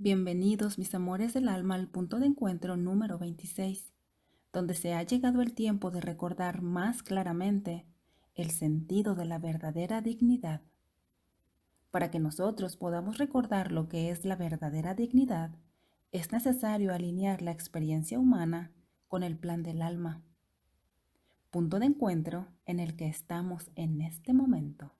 Bienvenidos 0.00 0.78
mis 0.78 0.94
amores 0.94 1.34
del 1.34 1.48
alma 1.48 1.74
al 1.74 1.88
punto 1.88 2.20
de 2.20 2.26
encuentro 2.26 2.76
número 2.76 3.18
26, 3.18 3.90
donde 4.52 4.74
se 4.74 4.94
ha 4.94 5.02
llegado 5.02 5.42
el 5.42 5.54
tiempo 5.54 5.90
de 5.90 6.00
recordar 6.00 6.62
más 6.62 7.02
claramente 7.02 7.84
el 8.36 8.52
sentido 8.52 9.16
de 9.16 9.24
la 9.24 9.40
verdadera 9.40 10.00
dignidad. 10.00 10.60
Para 11.90 12.12
que 12.12 12.20
nosotros 12.20 12.76
podamos 12.76 13.18
recordar 13.18 13.72
lo 13.72 13.88
que 13.88 14.10
es 14.10 14.24
la 14.24 14.36
verdadera 14.36 14.94
dignidad, 14.94 15.50
es 16.12 16.30
necesario 16.30 16.94
alinear 16.94 17.42
la 17.42 17.50
experiencia 17.50 18.20
humana 18.20 18.70
con 19.08 19.24
el 19.24 19.36
plan 19.36 19.64
del 19.64 19.82
alma. 19.82 20.22
Punto 21.50 21.80
de 21.80 21.86
encuentro 21.86 22.46
en 22.66 22.78
el 22.78 22.94
que 22.94 23.08
estamos 23.08 23.68
en 23.74 24.00
este 24.02 24.32
momento. 24.32 24.92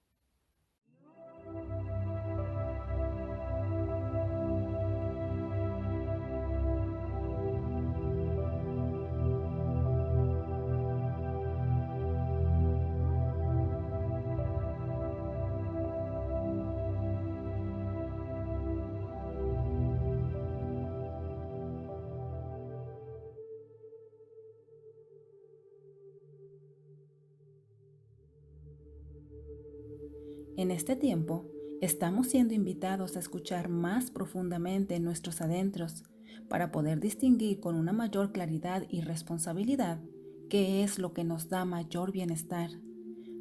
Este 30.90 31.02
tiempo, 31.02 31.44
estamos 31.82 32.28
siendo 32.28 32.54
invitados 32.54 33.14
a 33.14 33.18
escuchar 33.18 33.68
más 33.68 34.10
profundamente 34.10 34.94
en 34.94 35.04
nuestros 35.04 35.42
adentros 35.42 36.02
para 36.48 36.72
poder 36.72 36.98
distinguir 36.98 37.60
con 37.60 37.76
una 37.76 37.92
mayor 37.92 38.32
claridad 38.32 38.84
y 38.88 39.02
responsabilidad 39.02 40.00
qué 40.48 40.82
es 40.82 40.98
lo 40.98 41.12
que 41.12 41.24
nos 41.24 41.50
da 41.50 41.66
mayor 41.66 42.10
bienestar, 42.10 42.70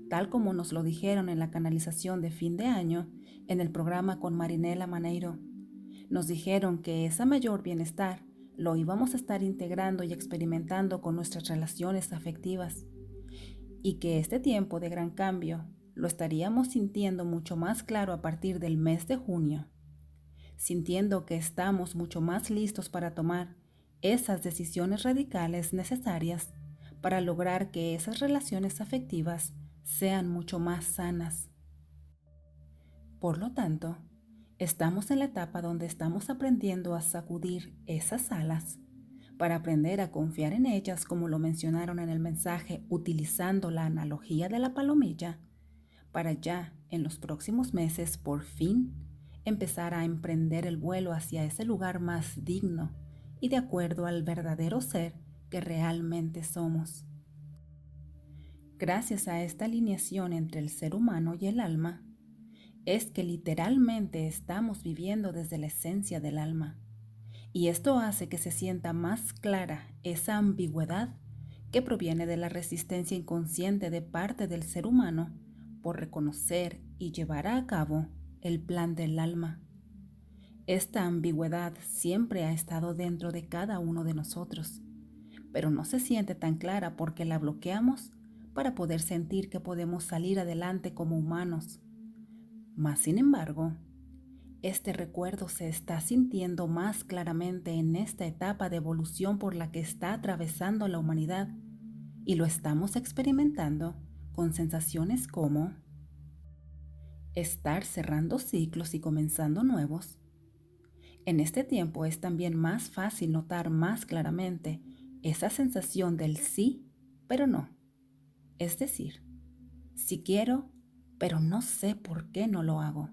tal 0.09 0.27
como 0.30 0.52
nos 0.52 0.73
lo 0.73 0.83
dijeron 0.83 1.30
en 1.30 1.39
la 1.39 1.49
canalización 1.49 2.19
de 2.19 2.31
fin 2.31 2.58
de 2.58 2.66
año 2.66 3.09
en 3.47 3.61
el 3.61 3.71
programa 3.71 4.19
con 4.19 4.36
Marinela 4.36 4.86
Maneiro. 4.86 5.39
Nos 6.09 6.27
dijeron 6.27 6.81
que 6.81 7.05
ese 7.05 7.25
mayor 7.25 7.64
bienestar 7.64 8.25
lo 8.58 8.75
íbamos 8.75 9.14
a 9.14 9.17
estar 9.17 9.41
integrando 9.41 10.03
y 10.03 10.11
experimentando 10.11 10.99
con 10.99 11.16
nuestras 11.16 11.47
relaciones 11.47 12.11
afectivas 12.11 12.86
y 13.81 13.99
que 13.99 14.19
este 14.19 14.41
tiempo 14.41 14.81
de 14.81 14.89
gran 14.89 15.11
cambio 15.11 15.66
lo 15.97 16.07
estaríamos 16.07 16.69
sintiendo 16.69 17.25
mucho 17.25 17.57
más 17.57 17.81
claro 17.81 18.13
a 18.13 18.21
partir 18.21 18.59
del 18.59 18.77
mes 18.77 19.07
de 19.07 19.17
junio, 19.17 19.67
sintiendo 20.55 21.25
que 21.25 21.35
estamos 21.35 21.95
mucho 21.95 22.21
más 22.21 22.51
listos 22.51 22.87
para 22.87 23.15
tomar 23.15 23.55
esas 24.03 24.43
decisiones 24.43 25.01
radicales 25.01 25.73
necesarias 25.73 26.53
para 27.01 27.19
lograr 27.19 27.71
que 27.71 27.95
esas 27.95 28.19
relaciones 28.19 28.79
afectivas 28.79 29.53
sean 29.83 30.29
mucho 30.29 30.59
más 30.59 30.85
sanas. 30.85 31.49
Por 33.19 33.39
lo 33.39 33.53
tanto, 33.53 33.97
estamos 34.59 35.09
en 35.09 35.19
la 35.19 35.25
etapa 35.25 35.63
donde 35.63 35.87
estamos 35.87 36.29
aprendiendo 36.29 36.93
a 36.93 37.01
sacudir 37.01 37.75
esas 37.87 38.31
alas 38.31 38.77
para 39.39 39.55
aprender 39.55 39.99
a 40.01 40.11
confiar 40.11 40.53
en 40.53 40.67
ellas 40.67 41.05
como 41.05 41.27
lo 41.27 41.39
mencionaron 41.39 41.97
en 41.97 42.09
el 42.09 42.19
mensaje 42.19 42.85
utilizando 42.87 43.71
la 43.71 43.85
analogía 43.85 44.47
de 44.47 44.59
la 44.59 44.75
palomilla 44.75 45.39
para 46.11 46.33
ya 46.33 46.73
en 46.89 47.03
los 47.03 47.17
próximos 47.17 47.73
meses 47.73 48.17
por 48.17 48.44
fin 48.44 48.94
empezar 49.45 49.94
a 49.94 50.03
emprender 50.03 50.66
el 50.66 50.77
vuelo 50.77 51.14
hacia 51.14 51.45
ese 51.45 51.64
lugar 51.64 51.99
más 51.99 52.44
digno 52.44 52.91
y 53.39 53.49
de 53.49 53.58
acuerdo 53.58 54.05
al 54.05 54.23
verdadero 54.23 54.81
ser 54.81 55.14
que 55.49 55.61
realmente 55.61 56.44
somos. 56.44 57.05
Gracias 58.77 59.27
a 59.27 59.42
esta 59.42 59.65
alineación 59.65 60.33
entre 60.33 60.59
el 60.59 60.70
ser 60.70 60.93
humano 60.93 61.36
y 61.39 61.48
el 61.48 61.59
alma, 61.59 62.04
es 62.86 63.11
que 63.11 63.23
literalmente 63.23 64.27
estamos 64.27 64.83
viviendo 64.83 65.33
desde 65.33 65.58
la 65.58 65.67
esencia 65.67 66.20
del 66.20 66.37
alma. 66.37 66.77
Y 67.52 67.70
esto 67.70 67.99
hace 67.99 68.30
que 68.30 68.37
se 68.37 68.52
sienta 68.52 68.93
más 68.93 69.33
clara 69.33 69.87
esa 70.04 70.37
ambigüedad 70.37 71.15
que 71.71 71.81
proviene 71.81 72.26
de 72.26 72.37
la 72.37 72.49
resistencia 72.49 73.17
inconsciente 73.17 73.89
de 73.89 74.02
parte 74.02 74.48
del 74.48 74.64
ser 74.64 74.86
humano 74.86 75.33
por 75.82 75.99
reconocer 75.99 76.82
y 76.98 77.11
llevar 77.11 77.48
a 77.48 77.65
cabo 77.65 78.08
el 78.42 78.61
plan 78.61 78.95
del 78.95 79.20
alma. 79.20 79.61
Esta 80.65 81.05
ambigüedad 81.05 81.73
siempre 81.82 82.43
ha 82.43 82.52
estado 82.52 82.93
dentro 82.93 83.32
de 83.32 83.48
cada 83.48 83.80
uno 83.80 84.04
de 84.04 84.14
nosotros, 84.14 84.82
pero 85.54 85.71
no 85.71 85.86
se 85.86 85.99
siente 85.99 86.36
tan 86.36 86.58
clara 86.58 86.98
porque 86.98 87.26
la 87.26 87.39
bloqueamos 87.39 88.11
para 88.54 88.76
poder 88.76 88.99
sentir 88.99 89.49
que 89.49 89.60
podemos 89.60 90.04
salir 90.04 90.39
adelante 90.39 90.93
como 90.93 91.17
humanos. 91.17 91.80
Mas, 92.76 92.99
sin 92.99 93.17
embargo, 93.17 93.77
este 94.61 94.92
recuerdo 94.92 95.48
se 95.48 95.70
está 95.70 96.02
sintiendo 96.02 96.67
más 96.67 97.04
claramente 97.04 97.71
en 97.71 97.95
esta 97.95 98.26
etapa 98.26 98.70
de 98.70 98.77
evolución 98.77 99.37
por 99.37 99.55
la 99.55 99.71
que 99.71 99.80
está 99.80 100.14
atravesando 100.14 100.87
la 100.87 100.99
humanidad 100.99 101.49
y 102.26 102.36
lo 102.36 102.45
estamos 102.45 102.95
experimentando 102.95 103.95
con 104.37 104.53
sensaciones 104.53 105.27
como 105.27 105.73
estar 107.33 107.83
cerrando 107.83 108.37
ciclos 108.37 108.93
y 108.93 108.99
comenzando 108.99 109.64
nuevos. 109.64 110.20
En 111.25 111.39
este 111.39 111.64
tiempo 111.64 112.05
es 112.05 112.20
también 112.20 112.55
más 112.55 112.92
fácil 112.92 113.31
notar 113.31 113.71
más 113.71 114.05
claramente 114.05 114.80
esa 115.23 115.49
sensación 115.49 116.17
del 116.17 116.37
sí, 116.37 116.86
pero 117.27 117.48
no. 117.48 117.75
Es 118.59 118.77
decir, 118.77 119.23
si 119.95 120.21
quiero, 120.21 120.69
pero 121.17 121.39
no 121.39 121.64
sé 121.64 121.95
por 121.95 122.30
qué 122.30 122.48
no 122.48 122.61
lo 122.61 122.80
hago. 122.80 123.09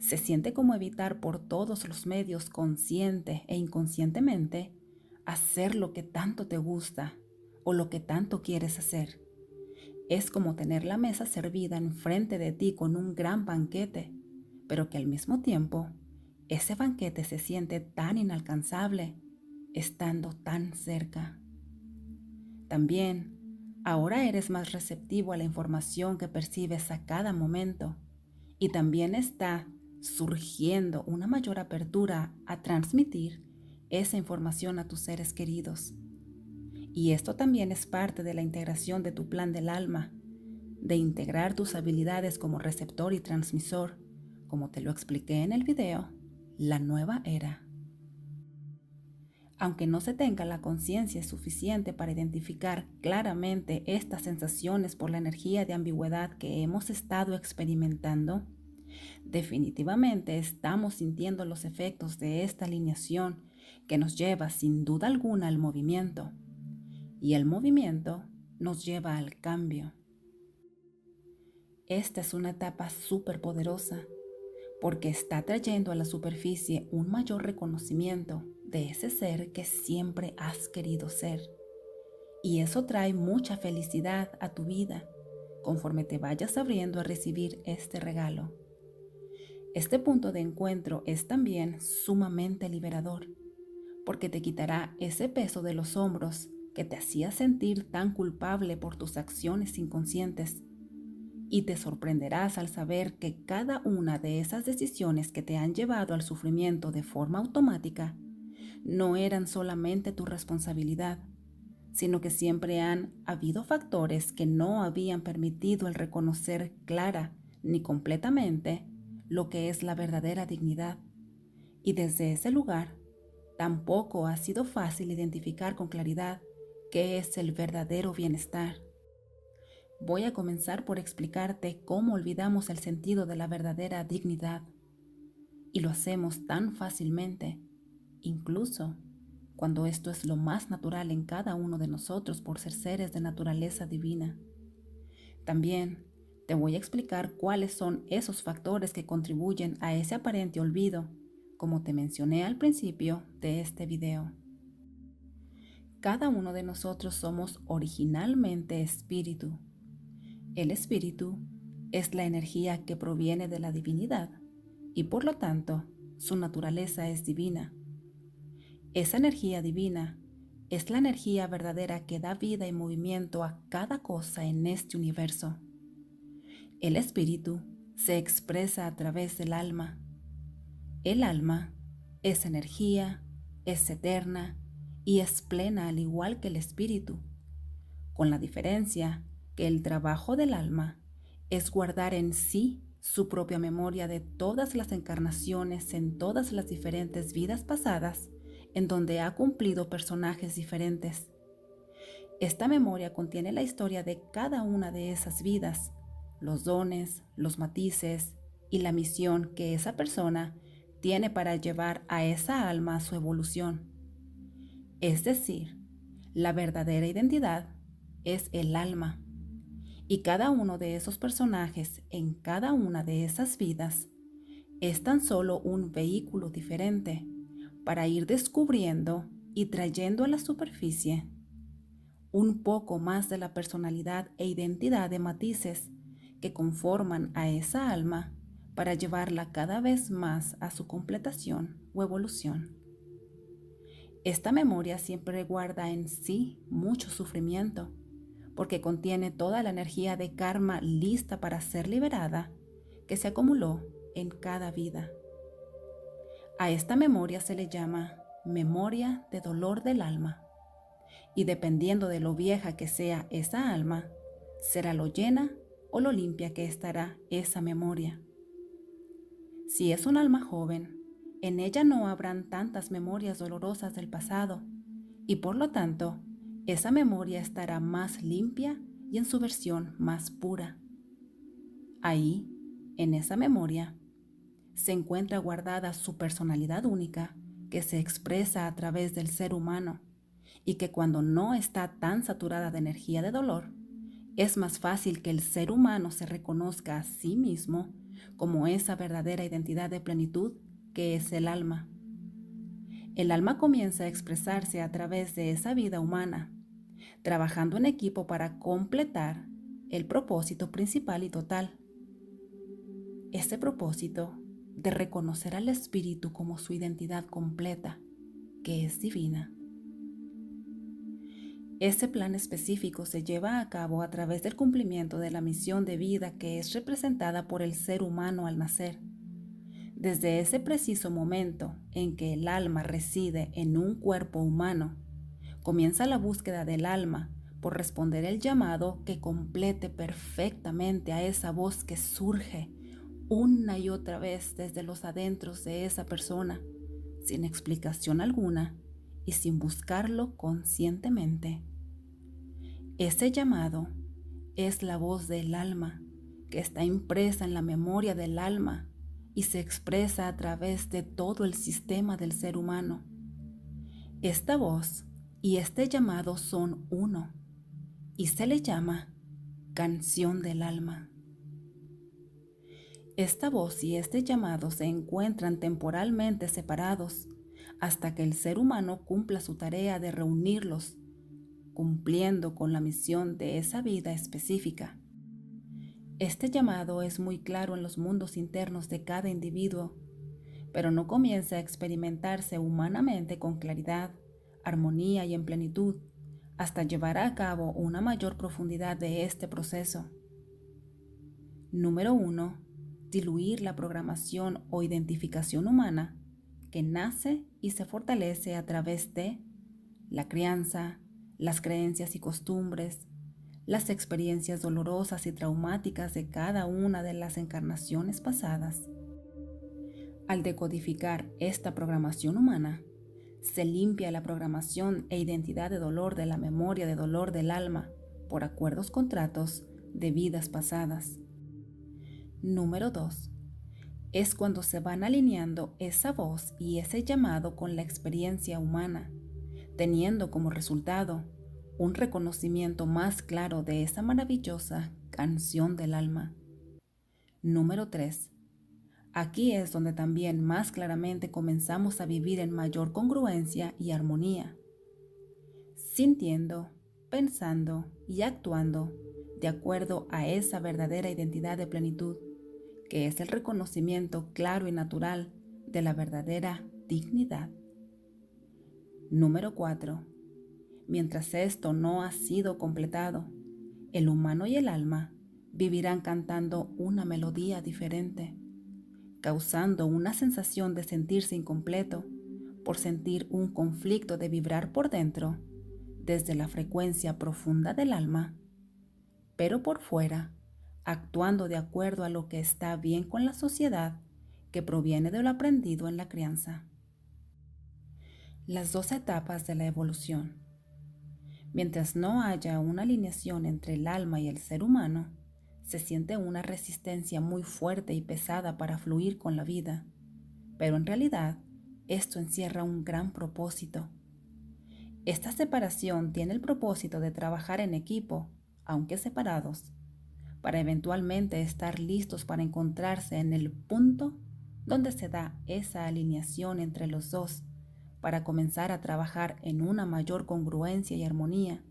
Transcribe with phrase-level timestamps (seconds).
[0.00, 4.74] Se siente como evitar por todos los medios consciente e inconscientemente
[5.26, 7.14] hacer lo que tanto te gusta
[7.62, 9.29] o lo que tanto quieres hacer.
[10.10, 14.12] Es como tener la mesa servida enfrente de ti con un gran banquete,
[14.66, 15.88] pero que al mismo tiempo
[16.48, 19.14] ese banquete se siente tan inalcanzable
[19.72, 21.38] estando tan cerca.
[22.66, 27.96] También, ahora eres más receptivo a la información que percibes a cada momento
[28.58, 29.68] y también está
[30.00, 33.44] surgiendo una mayor apertura a transmitir
[33.90, 35.94] esa información a tus seres queridos.
[36.92, 40.12] Y esto también es parte de la integración de tu plan del alma,
[40.80, 43.98] de integrar tus habilidades como receptor y transmisor,
[44.48, 46.10] como te lo expliqué en el video,
[46.58, 47.62] la nueva era.
[49.58, 55.66] Aunque no se tenga la conciencia suficiente para identificar claramente estas sensaciones por la energía
[55.66, 58.46] de ambigüedad que hemos estado experimentando,
[59.24, 63.44] definitivamente estamos sintiendo los efectos de esta alineación
[63.86, 66.32] que nos lleva sin duda alguna al movimiento
[67.20, 68.24] y el movimiento
[68.58, 69.92] nos lleva al cambio.
[71.86, 74.06] Esta es una etapa súper poderosa
[74.80, 80.68] porque está trayendo a la superficie un mayor reconocimiento de ese ser que siempre has
[80.68, 81.40] querido ser.
[82.42, 85.06] Y eso trae mucha felicidad a tu vida
[85.62, 88.52] conforme te vayas abriendo a recibir este regalo.
[89.74, 93.26] Este punto de encuentro es también sumamente liberador
[94.06, 98.96] porque te quitará ese peso de los hombros que te hacía sentir tan culpable por
[98.96, 100.62] tus acciones inconscientes
[101.50, 106.14] y te sorprenderás al saber que cada una de esas decisiones que te han llevado
[106.14, 108.16] al sufrimiento de forma automática
[108.84, 111.18] no eran solamente tu responsabilidad,
[111.92, 118.86] sino que siempre han habido factores que no habían permitido el reconocer clara ni completamente
[119.28, 120.98] lo que es la verdadera dignidad.
[121.82, 122.96] Y desde ese lugar,
[123.58, 126.40] tampoco ha sido fácil identificar con claridad
[126.90, 128.76] qué es el verdadero bienestar.
[130.00, 134.62] Voy a comenzar por explicarte cómo olvidamos el sentido de la verdadera dignidad.
[135.72, 137.60] Y lo hacemos tan fácilmente,
[138.20, 138.96] incluso
[139.56, 143.20] cuando esto es lo más natural en cada uno de nosotros por ser seres de
[143.20, 144.36] naturaleza divina.
[145.44, 146.06] También
[146.48, 151.08] te voy a explicar cuáles son esos factores que contribuyen a ese aparente olvido,
[151.56, 154.32] como te mencioné al principio de este video.
[156.00, 159.58] Cada uno de nosotros somos originalmente espíritu.
[160.54, 161.38] El espíritu
[161.92, 164.30] es la energía que proviene de la divinidad
[164.94, 165.84] y por lo tanto
[166.16, 167.74] su naturaleza es divina.
[168.94, 170.18] Esa energía divina
[170.70, 175.58] es la energía verdadera que da vida y movimiento a cada cosa en este universo.
[176.80, 177.60] El espíritu
[177.96, 179.98] se expresa a través del alma.
[181.04, 181.74] El alma
[182.22, 183.22] es energía,
[183.66, 184.59] es eterna
[185.04, 187.18] y es plena al igual que el espíritu,
[188.12, 189.22] con la diferencia
[189.54, 190.98] que el trabajo del alma
[191.48, 197.32] es guardar en sí su propia memoria de todas las encarnaciones en todas las diferentes
[197.32, 198.28] vidas pasadas
[198.74, 201.28] en donde ha cumplido personajes diferentes.
[202.40, 205.92] Esta memoria contiene la historia de cada una de esas vidas,
[206.40, 208.34] los dones, los matices
[208.70, 210.56] y la misión que esa persona
[211.00, 213.89] tiene para llevar a esa alma a su evolución.
[215.00, 215.78] Es decir,
[216.34, 217.68] la verdadera identidad
[218.24, 219.18] es el alma.
[220.08, 224.08] Y cada uno de esos personajes en cada una de esas vidas
[224.80, 227.26] es tan solo un vehículo diferente
[227.84, 231.28] para ir descubriendo y trayendo a la superficie
[232.32, 235.90] un poco más de la personalidad e identidad de matices
[236.40, 238.32] que conforman a esa alma
[238.74, 242.79] para llevarla cada vez más a su completación o evolución.
[244.24, 247.90] Esta memoria siempre guarda en sí mucho sufrimiento,
[248.54, 252.52] porque contiene toda la energía de karma lista para ser liberada
[253.06, 253.82] que se acumuló
[254.14, 255.10] en cada vida.
[256.58, 260.44] A esta memoria se le llama memoria de dolor del alma.
[261.34, 264.10] Y dependiendo de lo vieja que sea esa alma,
[264.60, 265.50] será lo llena
[265.90, 268.20] o lo limpia que estará esa memoria.
[269.68, 270.99] Si es un alma joven,
[271.42, 274.62] en ella no habrán tantas memorias dolorosas del pasado
[275.26, 276.18] y por lo tanto,
[276.66, 280.78] esa memoria estará más limpia y en su versión más pura.
[282.02, 282.48] Ahí,
[282.96, 283.94] en esa memoria,
[284.74, 287.36] se encuentra guardada su personalidad única
[287.70, 290.00] que se expresa a través del ser humano
[290.64, 293.72] y que cuando no está tan saturada de energía de dolor,
[294.36, 297.92] es más fácil que el ser humano se reconozca a sí mismo
[298.36, 300.52] como esa verdadera identidad de plenitud
[300.94, 301.88] que es el alma.
[303.16, 306.52] El alma comienza a expresarse a través de esa vida humana,
[307.22, 309.46] trabajando en equipo para completar
[309.90, 311.78] el propósito principal y total.
[313.32, 314.38] Este propósito
[314.74, 318.00] de reconocer al Espíritu como su identidad completa,
[318.64, 319.52] que es divina.
[321.80, 325.96] Ese plan específico se lleva a cabo a través del cumplimiento de la misión de
[325.96, 329.00] vida que es representada por el ser humano al nacer.
[330.00, 334.96] Desde ese preciso momento en que el alma reside en un cuerpo humano,
[335.62, 337.28] comienza la búsqueda del alma
[337.60, 342.70] por responder el llamado que complete perfectamente a esa voz que surge
[343.28, 346.62] una y otra vez desde los adentros de esa persona,
[347.22, 348.74] sin explicación alguna
[349.26, 351.60] y sin buscarlo conscientemente.
[352.96, 353.88] Ese llamado
[354.56, 356.00] es la voz del alma
[356.48, 358.89] que está impresa en la memoria del alma
[359.34, 363.04] y se expresa a través de todo el sistema del ser humano.
[364.22, 365.04] Esta voz
[365.40, 367.32] y este llamado son uno
[368.16, 369.14] y se le llama
[369.72, 371.10] canción del alma.
[373.16, 377.28] Esta voz y este llamado se encuentran temporalmente separados
[377.80, 380.98] hasta que el ser humano cumpla su tarea de reunirlos,
[381.72, 384.99] cumpliendo con la misión de esa vida específica.
[386.20, 389.96] Este llamado es muy claro en los mundos internos de cada individuo,
[390.70, 394.10] pero no comienza a experimentarse humanamente con claridad,
[394.62, 395.96] armonía y en plenitud
[396.58, 400.10] hasta llevar a cabo una mayor profundidad de este proceso.
[401.72, 402.66] Número 1.
[403.08, 406.20] Diluir la programación o identificación humana
[406.70, 409.42] que nace y se fortalece a través de
[410.10, 411.00] la crianza,
[411.38, 413.08] las creencias y costumbres,
[413.70, 418.88] las experiencias dolorosas y traumáticas de cada una de las encarnaciones pasadas.
[420.26, 422.82] Al decodificar esta programación humana,
[423.42, 427.88] se limpia la programación e identidad de dolor de la memoria de dolor del alma
[428.28, 429.62] por acuerdos contratos
[429.94, 431.20] de vidas pasadas.
[432.42, 433.30] Número 2.
[434.10, 439.12] Es cuando se van alineando esa voz y ese llamado con la experiencia humana,
[439.76, 441.24] teniendo como resultado
[441.80, 446.34] un reconocimiento más claro de esa maravillosa canción del alma.
[447.40, 448.28] Número 3.
[449.14, 454.58] Aquí es donde también más claramente comenzamos a vivir en mayor congruencia y armonía,
[455.74, 456.68] sintiendo,
[457.08, 458.92] pensando y actuando
[459.40, 462.18] de acuerdo a esa verdadera identidad de plenitud,
[462.90, 465.32] que es el reconocimiento claro y natural
[465.66, 467.48] de la verdadera dignidad.
[469.10, 470.09] Número 4.
[470.90, 473.24] Mientras esto no ha sido completado,
[473.92, 475.14] el humano y el alma
[475.52, 478.36] vivirán cantando una melodía diferente
[479.20, 482.04] causando una sensación de sentirse incompleto
[482.64, 485.38] por sentir un conflicto de vibrar por dentro
[486.02, 488.34] desde la frecuencia profunda del alma,
[489.36, 490.32] pero por fuera,
[490.84, 494.00] actuando de acuerdo a lo que está bien con la sociedad
[494.50, 496.64] que proviene de lo aprendido en la crianza.
[498.46, 500.34] Las dos etapas de la evolución.
[501.52, 505.10] Mientras no haya una alineación entre el alma y el ser humano,
[505.64, 509.84] se siente una resistencia muy fuerte y pesada para fluir con la vida,
[510.58, 511.38] pero en realidad
[511.88, 513.88] esto encierra un gran propósito.
[515.04, 518.30] Esta separación tiene el propósito de trabajar en equipo,
[518.64, 519.72] aunque separados,
[520.40, 524.16] para eventualmente estar listos para encontrarse en el punto
[524.66, 527.42] donde se da esa alineación entre los dos,
[528.00, 531.62] para comenzar a trabajar en una mayor congruencia y armonía,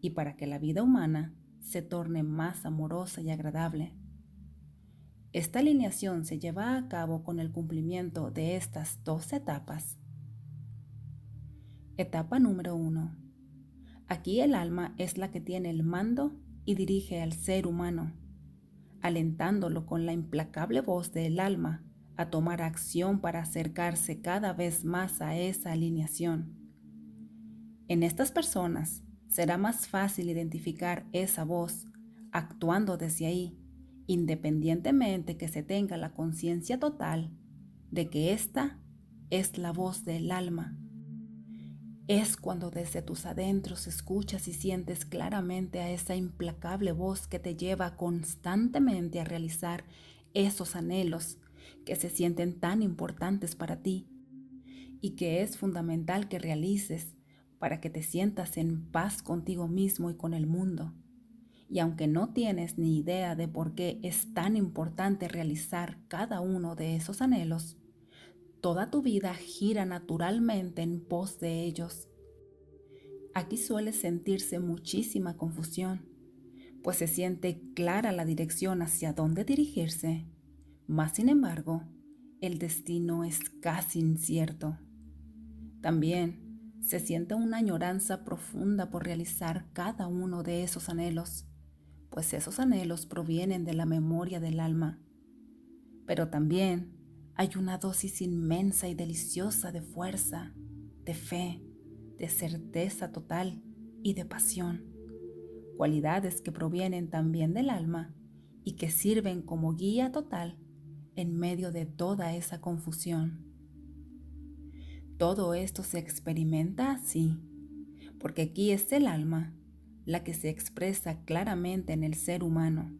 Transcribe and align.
y 0.00 0.10
para 0.10 0.36
que 0.36 0.46
la 0.46 0.58
vida 0.58 0.82
humana 0.82 1.34
se 1.60 1.82
torne 1.82 2.22
más 2.22 2.64
amorosa 2.64 3.20
y 3.20 3.30
agradable. 3.30 3.94
Esta 5.32 5.60
alineación 5.60 6.24
se 6.24 6.38
lleva 6.38 6.76
a 6.76 6.88
cabo 6.88 7.22
con 7.22 7.38
el 7.38 7.52
cumplimiento 7.52 8.30
de 8.30 8.56
estas 8.56 9.04
dos 9.04 9.32
etapas. 9.32 9.98
Etapa 11.96 12.38
número 12.38 12.74
uno. 12.74 13.16
Aquí 14.08 14.40
el 14.40 14.54
alma 14.54 14.94
es 14.96 15.18
la 15.18 15.30
que 15.30 15.40
tiene 15.40 15.70
el 15.70 15.82
mando 15.82 16.32
y 16.64 16.74
dirige 16.74 17.20
al 17.20 17.32
ser 17.32 17.66
humano, 17.66 18.12
alentándolo 19.02 19.86
con 19.86 20.06
la 20.06 20.12
implacable 20.12 20.80
voz 20.80 21.12
del 21.12 21.38
alma 21.38 21.89
a 22.20 22.28
tomar 22.28 22.60
acción 22.60 23.20
para 23.20 23.40
acercarse 23.40 24.20
cada 24.20 24.52
vez 24.52 24.84
más 24.84 25.22
a 25.22 25.36
esa 25.36 25.72
alineación. 25.72 26.54
En 27.88 28.02
estas 28.02 28.30
personas, 28.30 29.02
será 29.28 29.56
más 29.56 29.88
fácil 29.88 30.28
identificar 30.28 31.06
esa 31.12 31.44
voz 31.44 31.86
actuando 32.30 32.98
desde 32.98 33.24
ahí, 33.24 33.58
independientemente 34.06 35.38
que 35.38 35.48
se 35.48 35.62
tenga 35.62 35.96
la 35.96 36.12
conciencia 36.12 36.78
total 36.78 37.30
de 37.90 38.10
que 38.10 38.34
esta 38.34 38.78
es 39.30 39.56
la 39.56 39.72
voz 39.72 40.04
del 40.04 40.30
alma. 40.30 40.76
Es 42.06 42.36
cuando 42.36 42.70
desde 42.70 43.00
tus 43.00 43.24
adentros 43.24 43.86
escuchas 43.86 44.46
y 44.46 44.52
sientes 44.52 45.06
claramente 45.06 45.80
a 45.80 45.90
esa 45.90 46.16
implacable 46.16 46.92
voz 46.92 47.26
que 47.26 47.38
te 47.38 47.56
lleva 47.56 47.96
constantemente 47.96 49.20
a 49.20 49.24
realizar 49.24 49.84
esos 50.34 50.76
anhelos 50.76 51.38
que 51.84 51.96
se 51.96 52.10
sienten 52.10 52.60
tan 52.60 52.82
importantes 52.82 53.54
para 53.54 53.82
ti 53.82 54.08
y 55.00 55.16
que 55.16 55.42
es 55.42 55.56
fundamental 55.56 56.28
que 56.28 56.38
realices 56.38 57.14
para 57.58 57.80
que 57.80 57.90
te 57.90 58.02
sientas 58.02 58.56
en 58.56 58.90
paz 58.90 59.22
contigo 59.22 59.68
mismo 59.68 60.10
y 60.10 60.14
con 60.14 60.34
el 60.34 60.46
mundo. 60.46 60.94
Y 61.68 61.78
aunque 61.78 62.08
no 62.08 62.32
tienes 62.32 62.78
ni 62.78 62.98
idea 62.98 63.36
de 63.36 63.46
por 63.46 63.74
qué 63.74 64.00
es 64.02 64.34
tan 64.34 64.56
importante 64.56 65.28
realizar 65.28 65.98
cada 66.08 66.40
uno 66.40 66.74
de 66.74 66.96
esos 66.96 67.22
anhelos, 67.22 67.76
toda 68.60 68.90
tu 68.90 69.02
vida 69.02 69.34
gira 69.34 69.84
naturalmente 69.86 70.82
en 70.82 71.00
pos 71.00 71.38
de 71.38 71.64
ellos. 71.64 72.08
Aquí 73.34 73.56
suele 73.56 73.92
sentirse 73.92 74.58
muchísima 74.58 75.36
confusión, 75.36 76.08
pues 76.82 76.96
se 76.96 77.06
siente 77.06 77.62
clara 77.74 78.10
la 78.10 78.24
dirección 78.24 78.82
hacia 78.82 79.12
dónde 79.12 79.44
dirigirse, 79.44 80.26
mas 80.90 81.12
sin 81.12 81.28
embargo, 81.28 81.84
el 82.40 82.58
destino 82.58 83.22
es 83.22 83.38
casi 83.62 84.00
incierto. 84.00 84.76
También 85.80 86.80
se 86.82 86.98
siente 86.98 87.36
una 87.36 87.58
añoranza 87.58 88.24
profunda 88.24 88.90
por 88.90 89.04
realizar 89.04 89.70
cada 89.72 90.08
uno 90.08 90.42
de 90.42 90.64
esos 90.64 90.88
anhelos, 90.88 91.46
pues 92.10 92.32
esos 92.34 92.58
anhelos 92.58 93.06
provienen 93.06 93.64
de 93.64 93.74
la 93.74 93.86
memoria 93.86 94.40
del 94.40 94.58
alma. 94.58 94.98
Pero 96.06 96.28
también 96.28 96.92
hay 97.36 97.50
una 97.56 97.78
dosis 97.78 98.20
inmensa 98.20 98.88
y 98.88 98.94
deliciosa 98.94 99.70
de 99.70 99.82
fuerza, 99.82 100.56
de 101.04 101.14
fe, 101.14 101.62
de 102.18 102.28
certeza 102.28 103.12
total 103.12 103.62
y 104.02 104.14
de 104.14 104.24
pasión, 104.24 104.86
cualidades 105.76 106.40
que 106.40 106.50
provienen 106.50 107.10
también 107.10 107.54
del 107.54 107.70
alma 107.70 108.12
y 108.64 108.72
que 108.72 108.90
sirven 108.90 109.42
como 109.42 109.76
guía 109.76 110.10
total 110.10 110.58
en 111.16 111.36
medio 111.36 111.72
de 111.72 111.86
toda 111.86 112.34
esa 112.34 112.60
confusión. 112.60 113.44
Todo 115.16 115.54
esto 115.54 115.82
se 115.82 115.98
experimenta 115.98 116.92
así, 116.92 117.38
porque 118.18 118.42
aquí 118.42 118.70
es 118.70 118.90
el 118.92 119.06
alma 119.06 119.54
la 120.06 120.24
que 120.24 120.34
se 120.34 120.48
expresa 120.48 121.24
claramente 121.24 121.92
en 121.92 122.02
el 122.02 122.14
ser 122.14 122.42
humano, 122.42 122.98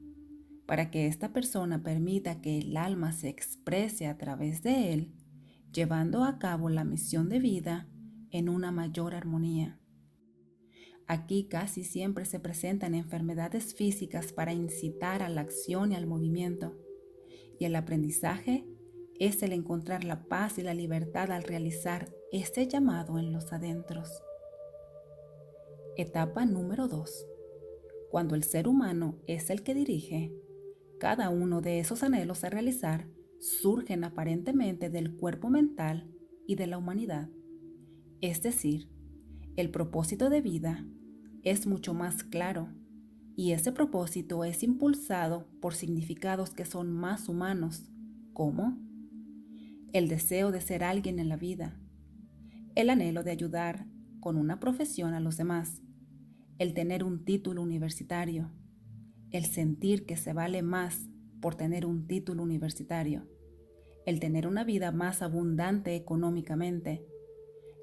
para 0.67 0.90
que 0.90 1.07
esta 1.07 1.33
persona 1.33 1.83
permita 1.83 2.40
que 2.40 2.59
el 2.59 2.76
alma 2.76 3.12
se 3.12 3.29
exprese 3.29 4.07
a 4.07 4.17
través 4.17 4.62
de 4.62 4.93
él, 4.93 5.14
llevando 5.73 6.25
a 6.25 6.38
cabo 6.38 6.69
la 6.69 6.85
misión 6.85 7.29
de 7.29 7.40
vida 7.40 7.88
en 8.31 8.49
una 8.49 8.71
mayor 8.71 9.14
armonía. 9.14 9.81
Aquí 11.07 11.49
casi 11.49 11.83
siempre 11.83 12.25
se 12.25 12.38
presentan 12.38 12.95
enfermedades 12.95 13.75
físicas 13.75 14.33
para 14.33 14.52
incitar 14.52 15.23
a 15.23 15.29
la 15.29 15.40
acción 15.40 15.90
y 15.90 15.97
al 15.97 16.07
movimiento, 16.07 16.76
y 17.61 17.67
el 17.67 17.76
aprendizaje 17.76 18.67
es 19.21 19.43
el 19.43 19.52
encontrar 19.52 20.02
la 20.02 20.25
paz 20.25 20.59
y 20.59 20.62
la 20.62 20.73
libertad 20.73 21.31
al 21.31 21.45
realizar 21.45 22.11
este 22.33 22.67
llamado 22.67 23.19
en 23.19 23.33
los 23.33 23.52
adentros. 23.52 24.23
Etapa 25.95 26.47
número 26.47 26.88
2. 26.88 27.26
Cuando 28.11 28.35
el 28.35 28.45
ser 28.45 28.67
humano 28.67 29.21
es 29.26 29.50
el 29.50 29.62
que 29.62 29.75
dirige, 29.75 30.33
cada 30.99 31.29
uno 31.29 31.61
de 31.61 31.81
esos 31.81 32.02
anhelos 32.02 32.45
a 32.45 32.50
realizar 32.50 33.09
surgen 33.38 34.05
aparentemente 34.05 34.88
del 34.88 35.14
cuerpo 35.17 35.50
mental 35.50 36.11
y 36.47 36.55
de 36.55 36.67
la 36.67 36.79
humanidad. 36.79 37.29
Es 38.23 38.43
decir, 38.43 38.88
el 39.57 39.71
propósito 39.71 40.31
de 40.31 40.40
vida 40.40 40.87
es 41.43 41.67
mucho 41.67 41.93
más 41.93 42.25
claro 42.25 42.71
Y 43.40 43.52
ese 43.52 43.73
propósito 43.73 44.44
es 44.44 44.62
impulsado 44.62 45.47
por 45.62 45.73
significados 45.73 46.50
que 46.50 46.66
son 46.66 46.92
más 46.92 47.26
humanos, 47.26 47.88
como 48.35 48.76
el 49.94 50.09
deseo 50.09 50.52
de 50.52 50.61
ser 50.61 50.85
alguien 50.85 51.18
en 51.18 51.30
la 51.30 51.38
vida, 51.38 51.75
el 52.75 52.90
anhelo 52.90 53.23
de 53.23 53.30
ayudar 53.30 53.87
con 54.20 54.37
una 54.37 54.61
profesión 54.61 55.14
a 55.14 55.20
los 55.20 55.38
demás, 55.38 55.80
el 56.59 56.75
tener 56.75 57.02
un 57.02 57.25
título 57.25 57.62
universitario, 57.62 58.50
el 59.30 59.47
sentir 59.47 60.04
que 60.04 60.18
se 60.18 60.35
vale 60.35 60.61
más 60.61 61.09
por 61.40 61.54
tener 61.54 61.87
un 61.87 62.06
título 62.06 62.42
universitario, 62.42 63.26
el 64.04 64.20
tener 64.20 64.47
una 64.47 64.64
vida 64.64 64.92
más 64.92 65.23
abundante 65.23 65.97
económicamente, 65.97 67.06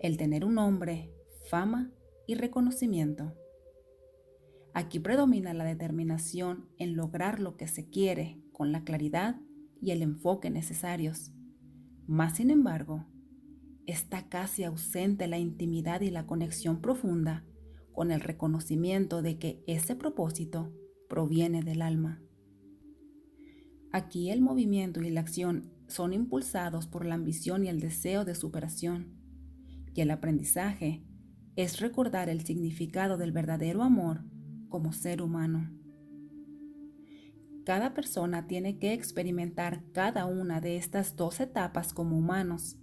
el 0.03 0.17
tener 0.17 0.45
un 0.45 0.53
nombre, 0.53 1.11
fama 1.49 1.91
y 2.27 2.35
reconocimiento. 2.35 3.33
Aquí 4.77 4.99
predomina 4.99 5.55
la 5.55 5.63
determinación 5.63 6.69
en 6.77 6.95
lograr 6.95 7.39
lo 7.39 7.57
que 7.57 7.67
se 7.67 7.89
quiere 7.89 8.39
con 8.51 8.71
la 8.71 8.83
claridad 8.83 9.41
y 9.81 9.89
el 9.89 10.03
enfoque 10.03 10.51
necesarios. 10.51 11.31
Más 12.05 12.35
sin 12.35 12.51
embargo, 12.51 13.03
está 13.87 14.29
casi 14.29 14.63
ausente 14.63 15.25
la 15.25 15.39
intimidad 15.39 16.01
y 16.01 16.11
la 16.11 16.27
conexión 16.27 16.79
profunda 16.79 17.43
con 17.91 18.11
el 18.11 18.21
reconocimiento 18.21 19.23
de 19.23 19.39
que 19.39 19.63
ese 19.65 19.95
propósito 19.95 20.71
proviene 21.09 21.63
del 21.63 21.81
alma. 21.81 22.21
Aquí 23.91 24.29
el 24.29 24.41
movimiento 24.41 25.01
y 25.01 25.09
la 25.09 25.21
acción 25.21 25.71
son 25.87 26.13
impulsados 26.13 26.85
por 26.85 27.03
la 27.03 27.15
ambición 27.15 27.65
y 27.65 27.69
el 27.69 27.79
deseo 27.79 28.25
de 28.25 28.35
superación, 28.35 29.17
y 29.95 30.01
el 30.01 30.11
aprendizaje 30.11 31.03
es 31.55 31.79
recordar 31.79 32.29
el 32.29 32.45
significado 32.45 33.17
del 33.17 33.31
verdadero 33.31 33.81
amor 33.81 34.23
como 34.69 34.93
ser 34.93 35.21
humano. 35.21 35.71
Cada 37.67 37.93
persona 37.93 38.47
tiene 38.47 38.79
que 38.79 38.93
experimentar 38.93 39.83
cada 39.91 40.25
una 40.25 40.61
de 40.61 40.77
estas 40.77 41.17
dos 41.17 41.41
etapas 41.41 41.93
como 41.93 42.17
humanos. 42.17 42.77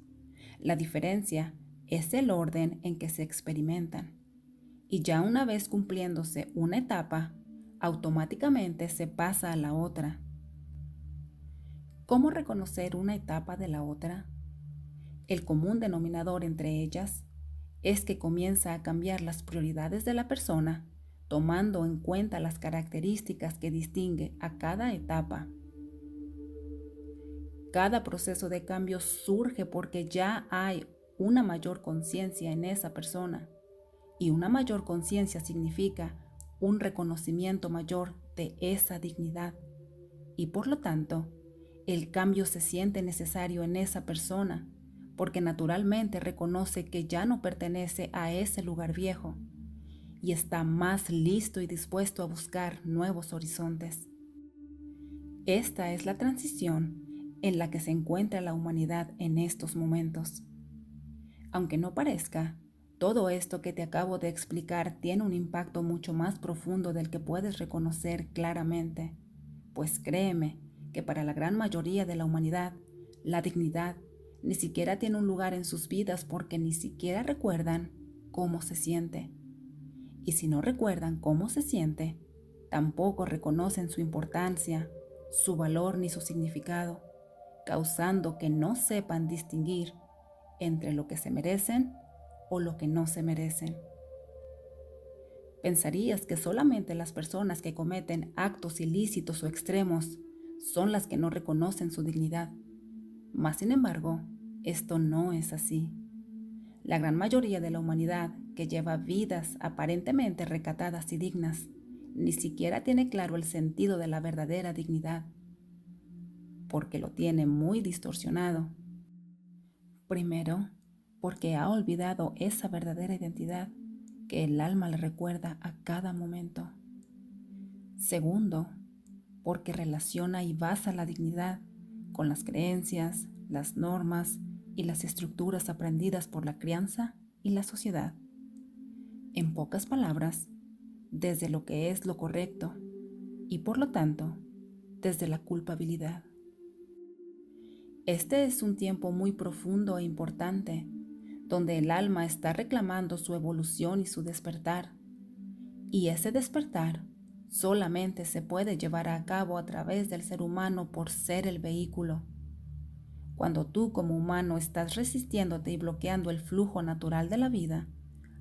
La 0.58 0.76
diferencia 0.76 1.54
es 1.86 2.12
el 2.12 2.30
orden 2.30 2.80
en 2.82 2.98
que 2.98 3.08
se 3.08 3.22
experimentan. 3.22 4.18
Y 4.88 5.02
ya 5.02 5.22
una 5.22 5.46
vez 5.46 5.70
cumpliéndose 5.70 6.52
una 6.54 6.76
etapa, 6.76 7.34
automáticamente 7.80 8.90
se 8.90 9.06
pasa 9.06 9.52
a 9.52 9.56
la 9.56 9.72
otra. 9.72 10.20
¿Cómo 12.04 12.28
reconocer 12.28 12.94
una 12.94 13.14
etapa 13.14 13.56
de 13.56 13.68
la 13.68 13.82
otra? 13.82 14.26
El 15.26 15.46
común 15.46 15.80
denominador 15.80 16.44
entre 16.44 16.82
ellas 16.82 17.24
es 17.82 18.04
que 18.04 18.18
comienza 18.18 18.74
a 18.74 18.82
cambiar 18.82 19.22
las 19.22 19.42
prioridades 19.42 20.04
de 20.04 20.12
la 20.12 20.28
persona 20.28 20.86
tomando 21.28 21.84
en 21.84 21.98
cuenta 21.98 22.40
las 22.40 22.58
características 22.58 23.58
que 23.58 23.70
distingue 23.70 24.36
a 24.40 24.58
cada 24.58 24.92
etapa. 24.92 25.48
Cada 27.72 28.04
proceso 28.04 28.48
de 28.48 28.64
cambio 28.64 29.00
surge 29.00 29.66
porque 29.66 30.08
ya 30.08 30.46
hay 30.50 30.86
una 31.18 31.42
mayor 31.42 31.82
conciencia 31.82 32.52
en 32.52 32.64
esa 32.64 32.92
persona 32.94 33.48
y 34.18 34.30
una 34.30 34.48
mayor 34.48 34.84
conciencia 34.84 35.40
significa 35.40 36.16
un 36.60 36.80
reconocimiento 36.80 37.70
mayor 37.70 38.14
de 38.36 38.56
esa 38.60 38.98
dignidad 38.98 39.54
y 40.36 40.48
por 40.48 40.66
lo 40.66 40.78
tanto 40.78 41.28
el 41.86 42.10
cambio 42.10 42.46
se 42.46 42.60
siente 42.60 43.02
necesario 43.02 43.62
en 43.62 43.76
esa 43.76 44.04
persona 44.06 44.68
porque 45.16 45.40
naturalmente 45.40 46.20
reconoce 46.20 46.84
que 46.84 47.06
ya 47.06 47.24
no 47.26 47.42
pertenece 47.42 48.10
a 48.12 48.32
ese 48.32 48.62
lugar 48.62 48.92
viejo 48.92 49.36
y 50.24 50.32
está 50.32 50.64
más 50.64 51.10
listo 51.10 51.60
y 51.60 51.66
dispuesto 51.66 52.22
a 52.22 52.26
buscar 52.26 52.80
nuevos 52.86 53.34
horizontes. 53.34 54.08
Esta 55.44 55.92
es 55.92 56.06
la 56.06 56.16
transición 56.16 57.36
en 57.42 57.58
la 57.58 57.68
que 57.68 57.78
se 57.78 57.90
encuentra 57.90 58.40
la 58.40 58.54
humanidad 58.54 59.12
en 59.18 59.36
estos 59.36 59.76
momentos. 59.76 60.42
Aunque 61.52 61.76
no 61.76 61.92
parezca, 61.92 62.58
todo 62.96 63.28
esto 63.28 63.60
que 63.60 63.74
te 63.74 63.82
acabo 63.82 64.16
de 64.16 64.30
explicar 64.30 64.98
tiene 64.98 65.24
un 65.24 65.34
impacto 65.34 65.82
mucho 65.82 66.14
más 66.14 66.38
profundo 66.38 66.94
del 66.94 67.10
que 67.10 67.20
puedes 67.20 67.58
reconocer 67.58 68.28
claramente, 68.28 69.14
pues 69.74 69.98
créeme 69.98 70.58
que 70.94 71.02
para 71.02 71.22
la 71.22 71.34
gran 71.34 71.54
mayoría 71.54 72.06
de 72.06 72.16
la 72.16 72.24
humanidad, 72.24 72.72
la 73.24 73.42
dignidad 73.42 73.96
ni 74.42 74.54
siquiera 74.54 74.98
tiene 74.98 75.18
un 75.18 75.26
lugar 75.26 75.52
en 75.52 75.66
sus 75.66 75.86
vidas 75.86 76.24
porque 76.24 76.58
ni 76.58 76.72
siquiera 76.72 77.22
recuerdan 77.22 77.90
cómo 78.30 78.62
se 78.62 78.74
siente 78.74 79.30
y 80.24 80.32
si 80.32 80.48
no 80.48 80.60
recuerdan 80.60 81.20
cómo 81.20 81.48
se 81.48 81.62
siente, 81.62 82.18
tampoco 82.70 83.24
reconocen 83.24 83.90
su 83.90 84.00
importancia, 84.00 84.90
su 85.30 85.56
valor 85.56 85.98
ni 85.98 86.08
su 86.08 86.20
significado, 86.20 87.02
causando 87.66 88.38
que 88.38 88.50
no 88.50 88.76
sepan 88.76 89.28
distinguir 89.28 89.92
entre 90.60 90.92
lo 90.92 91.06
que 91.06 91.16
se 91.16 91.30
merecen 91.30 91.92
o 92.50 92.60
lo 92.60 92.76
que 92.76 92.86
no 92.86 93.06
se 93.06 93.22
merecen. 93.22 93.76
Pensarías 95.62 96.26
que 96.26 96.36
solamente 96.36 96.94
las 96.94 97.12
personas 97.12 97.62
que 97.62 97.74
cometen 97.74 98.32
actos 98.36 98.80
ilícitos 98.80 99.42
o 99.42 99.46
extremos 99.46 100.18
son 100.72 100.92
las 100.92 101.06
que 101.06 101.16
no 101.16 101.30
reconocen 101.30 101.90
su 101.90 102.02
dignidad. 102.02 102.52
Mas, 103.32 103.58
sin 103.58 103.72
embargo, 103.72 104.20
esto 104.62 104.98
no 104.98 105.32
es 105.32 105.52
así. 105.52 105.90
La 106.82 106.98
gran 106.98 107.16
mayoría 107.16 107.60
de 107.60 107.70
la 107.70 107.80
humanidad 107.80 108.34
que 108.54 108.68
lleva 108.68 108.96
vidas 108.96 109.56
aparentemente 109.60 110.44
recatadas 110.44 111.12
y 111.12 111.16
dignas, 111.16 111.66
ni 112.14 112.32
siquiera 112.32 112.84
tiene 112.84 113.08
claro 113.08 113.36
el 113.36 113.44
sentido 113.44 113.98
de 113.98 114.06
la 114.06 114.20
verdadera 114.20 114.72
dignidad, 114.72 115.24
porque 116.68 116.98
lo 116.98 117.10
tiene 117.10 117.46
muy 117.46 117.80
distorsionado. 117.80 118.70
Primero, 120.06 120.70
porque 121.20 121.56
ha 121.56 121.68
olvidado 121.68 122.34
esa 122.36 122.68
verdadera 122.68 123.14
identidad 123.14 123.68
que 124.28 124.44
el 124.44 124.60
alma 124.60 124.88
le 124.88 124.96
recuerda 124.96 125.58
a 125.60 125.74
cada 125.82 126.12
momento. 126.12 126.70
Segundo, 127.96 128.68
porque 129.42 129.72
relaciona 129.72 130.42
y 130.44 130.52
basa 130.52 130.92
la 130.92 131.06
dignidad 131.06 131.60
con 132.12 132.28
las 132.28 132.44
creencias, 132.44 133.26
las 133.48 133.76
normas 133.76 134.38
y 134.76 134.84
las 134.84 135.04
estructuras 135.04 135.68
aprendidas 135.68 136.28
por 136.28 136.44
la 136.44 136.58
crianza 136.58 137.14
y 137.42 137.50
la 137.50 137.62
sociedad. 137.62 138.14
En 139.36 139.52
pocas 139.52 139.86
palabras, 139.86 140.48
desde 141.10 141.48
lo 141.48 141.64
que 141.64 141.90
es 141.90 142.06
lo 142.06 142.16
correcto 142.16 142.72
y 143.48 143.58
por 143.58 143.78
lo 143.78 143.90
tanto, 143.90 144.38
desde 145.00 145.26
la 145.26 145.40
culpabilidad. 145.40 146.22
Este 148.06 148.44
es 148.44 148.62
un 148.62 148.76
tiempo 148.76 149.10
muy 149.10 149.32
profundo 149.32 149.98
e 149.98 150.04
importante, 150.04 150.86
donde 151.48 151.78
el 151.78 151.90
alma 151.90 152.24
está 152.24 152.52
reclamando 152.52 153.18
su 153.18 153.34
evolución 153.34 154.00
y 154.00 154.06
su 154.06 154.22
despertar. 154.22 154.92
Y 155.90 156.10
ese 156.10 156.30
despertar 156.30 157.04
solamente 157.48 158.26
se 158.26 158.40
puede 158.40 158.78
llevar 158.78 159.08
a 159.08 159.24
cabo 159.24 159.58
a 159.58 159.66
través 159.66 160.10
del 160.10 160.22
ser 160.22 160.42
humano 160.42 160.92
por 160.92 161.10
ser 161.10 161.48
el 161.48 161.58
vehículo. 161.58 162.22
Cuando 163.34 163.66
tú 163.66 163.90
como 163.90 164.16
humano 164.16 164.58
estás 164.58 164.94
resistiéndote 164.94 165.72
y 165.72 165.76
bloqueando 165.76 166.30
el 166.30 166.38
flujo 166.38 166.82
natural 166.82 167.28
de 167.28 167.38
la 167.38 167.48
vida, 167.48 167.88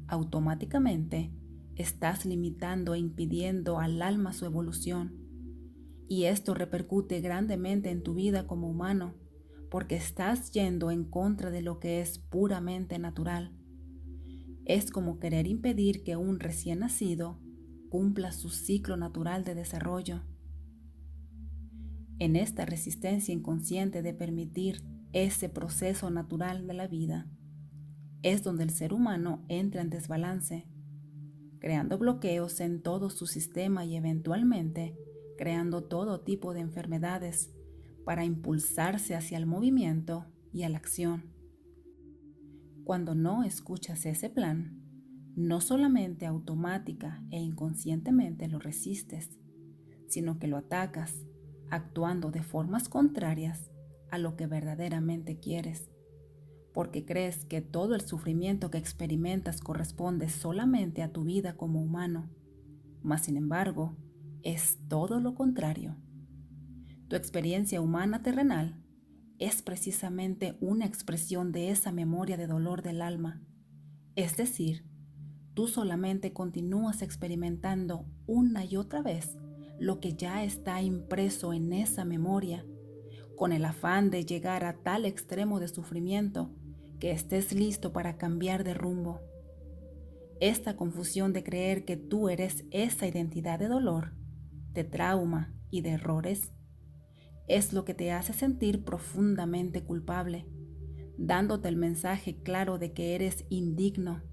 automáticamente 0.07 1.31
estás 1.75 2.25
limitando 2.25 2.93
e 2.93 2.99
impidiendo 2.99 3.79
al 3.79 4.01
alma 4.01 4.33
su 4.33 4.45
evolución. 4.45 5.15
Y 6.07 6.25
esto 6.25 6.53
repercute 6.53 7.21
grandemente 7.21 7.89
en 7.89 8.03
tu 8.03 8.13
vida 8.13 8.45
como 8.45 8.69
humano, 8.69 9.15
porque 9.71 9.95
estás 9.95 10.51
yendo 10.51 10.91
en 10.91 11.05
contra 11.05 11.49
de 11.49 11.61
lo 11.61 11.79
que 11.79 12.01
es 12.01 12.19
puramente 12.19 12.99
natural. 12.99 13.57
Es 14.65 14.91
como 14.91 15.19
querer 15.19 15.47
impedir 15.47 16.03
que 16.03 16.15
un 16.15 16.39
recién 16.39 16.79
nacido 16.79 17.39
cumpla 17.89 18.31
su 18.31 18.49
ciclo 18.49 18.97
natural 18.97 19.43
de 19.43 19.55
desarrollo. 19.55 20.21
En 22.19 22.35
esta 22.35 22.65
resistencia 22.65 23.33
inconsciente 23.33 24.01
de 24.01 24.13
permitir 24.13 24.83
ese 25.11 25.49
proceso 25.49 26.09
natural 26.09 26.65
de 26.67 26.73
la 26.73 26.87
vida, 26.87 27.27
es 28.23 28.41
donde 28.41 28.63
el 28.63 28.69
ser 28.69 28.93
humano 28.93 29.43
entra 29.49 29.81
en 29.81 29.89
desbalance, 29.89 30.65
creando 31.59 31.97
bloqueos 31.97 32.59
en 32.61 32.81
todo 32.81 33.09
su 33.09 33.27
sistema 33.27 33.85
y 33.85 33.95
eventualmente 33.95 34.97
creando 35.37 35.83
todo 35.83 36.21
tipo 36.21 36.53
de 36.53 36.61
enfermedades 36.61 37.51
para 38.05 38.23
impulsarse 38.23 39.15
hacia 39.15 39.37
el 39.37 39.45
movimiento 39.45 40.25
y 40.53 40.63
a 40.63 40.69
la 40.69 40.77
acción. 40.77 41.33
Cuando 42.85 43.13
no 43.13 43.43
escuchas 43.43 44.05
ese 44.05 44.29
plan, 44.29 44.79
no 45.35 45.61
solamente 45.61 46.25
automática 46.25 47.23
e 47.31 47.39
inconscientemente 47.39 48.47
lo 48.47 48.59
resistes, 48.59 49.37
sino 50.07 50.37
que 50.39 50.47
lo 50.47 50.57
atacas, 50.57 51.25
actuando 51.69 52.29
de 52.29 52.43
formas 52.43 52.87
contrarias 52.87 53.71
a 54.11 54.17
lo 54.17 54.35
que 54.35 54.47
verdaderamente 54.47 55.39
quieres 55.39 55.89
porque 56.73 57.05
crees 57.05 57.45
que 57.45 57.61
todo 57.61 57.93
el 57.95 58.01
sufrimiento 58.01 58.71
que 58.71 58.79
experimentas 58.79 59.61
corresponde 59.61 60.29
solamente 60.29 61.03
a 61.03 61.11
tu 61.11 61.23
vida 61.23 61.55
como 61.55 61.81
humano. 61.81 62.29
Mas, 63.03 63.25
sin 63.25 63.37
embargo, 63.37 63.95
es 64.41 64.79
todo 64.87 65.19
lo 65.19 65.35
contrario. 65.35 65.95
Tu 67.07 67.15
experiencia 67.15 67.79
humana 67.79 68.23
terrenal 68.23 68.81
es 69.37 69.61
precisamente 69.61 70.57
una 70.61 70.85
expresión 70.85 71.51
de 71.51 71.69
esa 71.69 71.91
memoria 71.91 72.37
de 72.37 72.47
dolor 72.47 72.81
del 72.81 73.01
alma. 73.01 73.41
Es 74.15 74.35
decir, 74.35 74.83
tú 75.53 75.67
solamente 75.67 76.33
continúas 76.33 77.01
experimentando 77.01 78.05
una 78.25 78.65
y 78.65 78.77
otra 78.77 79.01
vez 79.01 79.37
lo 79.79 79.99
que 79.99 80.13
ya 80.13 80.43
está 80.43 80.81
impreso 80.81 81.53
en 81.53 81.73
esa 81.73 82.05
memoria, 82.05 82.65
con 83.35 83.51
el 83.51 83.65
afán 83.65 84.09
de 84.09 84.25
llegar 84.25 84.63
a 84.63 84.81
tal 84.81 85.05
extremo 85.05 85.59
de 85.59 85.67
sufrimiento 85.67 86.51
que 87.03 87.11
estés 87.11 87.53
listo 87.53 87.91
para 87.91 88.15
cambiar 88.15 88.63
de 88.63 88.73
rumbo. 88.73 89.19
Esta 90.39 90.77
confusión 90.77 91.33
de 91.33 91.43
creer 91.43 91.83
que 91.83 91.97
tú 91.97 92.29
eres 92.29 92.63
esa 92.71 93.05
identidad 93.05 93.59
de 93.59 93.67
dolor, 93.67 94.13
de 94.71 94.85
trauma 94.85 95.53
y 95.69 95.81
de 95.81 95.89
errores 95.89 96.53
es 97.49 97.73
lo 97.73 97.83
que 97.83 97.93
te 97.93 98.13
hace 98.13 98.31
sentir 98.31 98.85
profundamente 98.85 99.83
culpable, 99.83 100.47
dándote 101.17 101.67
el 101.67 101.75
mensaje 101.75 102.41
claro 102.41 102.77
de 102.77 102.93
que 102.93 103.15
eres 103.15 103.43
indigno, 103.49 104.23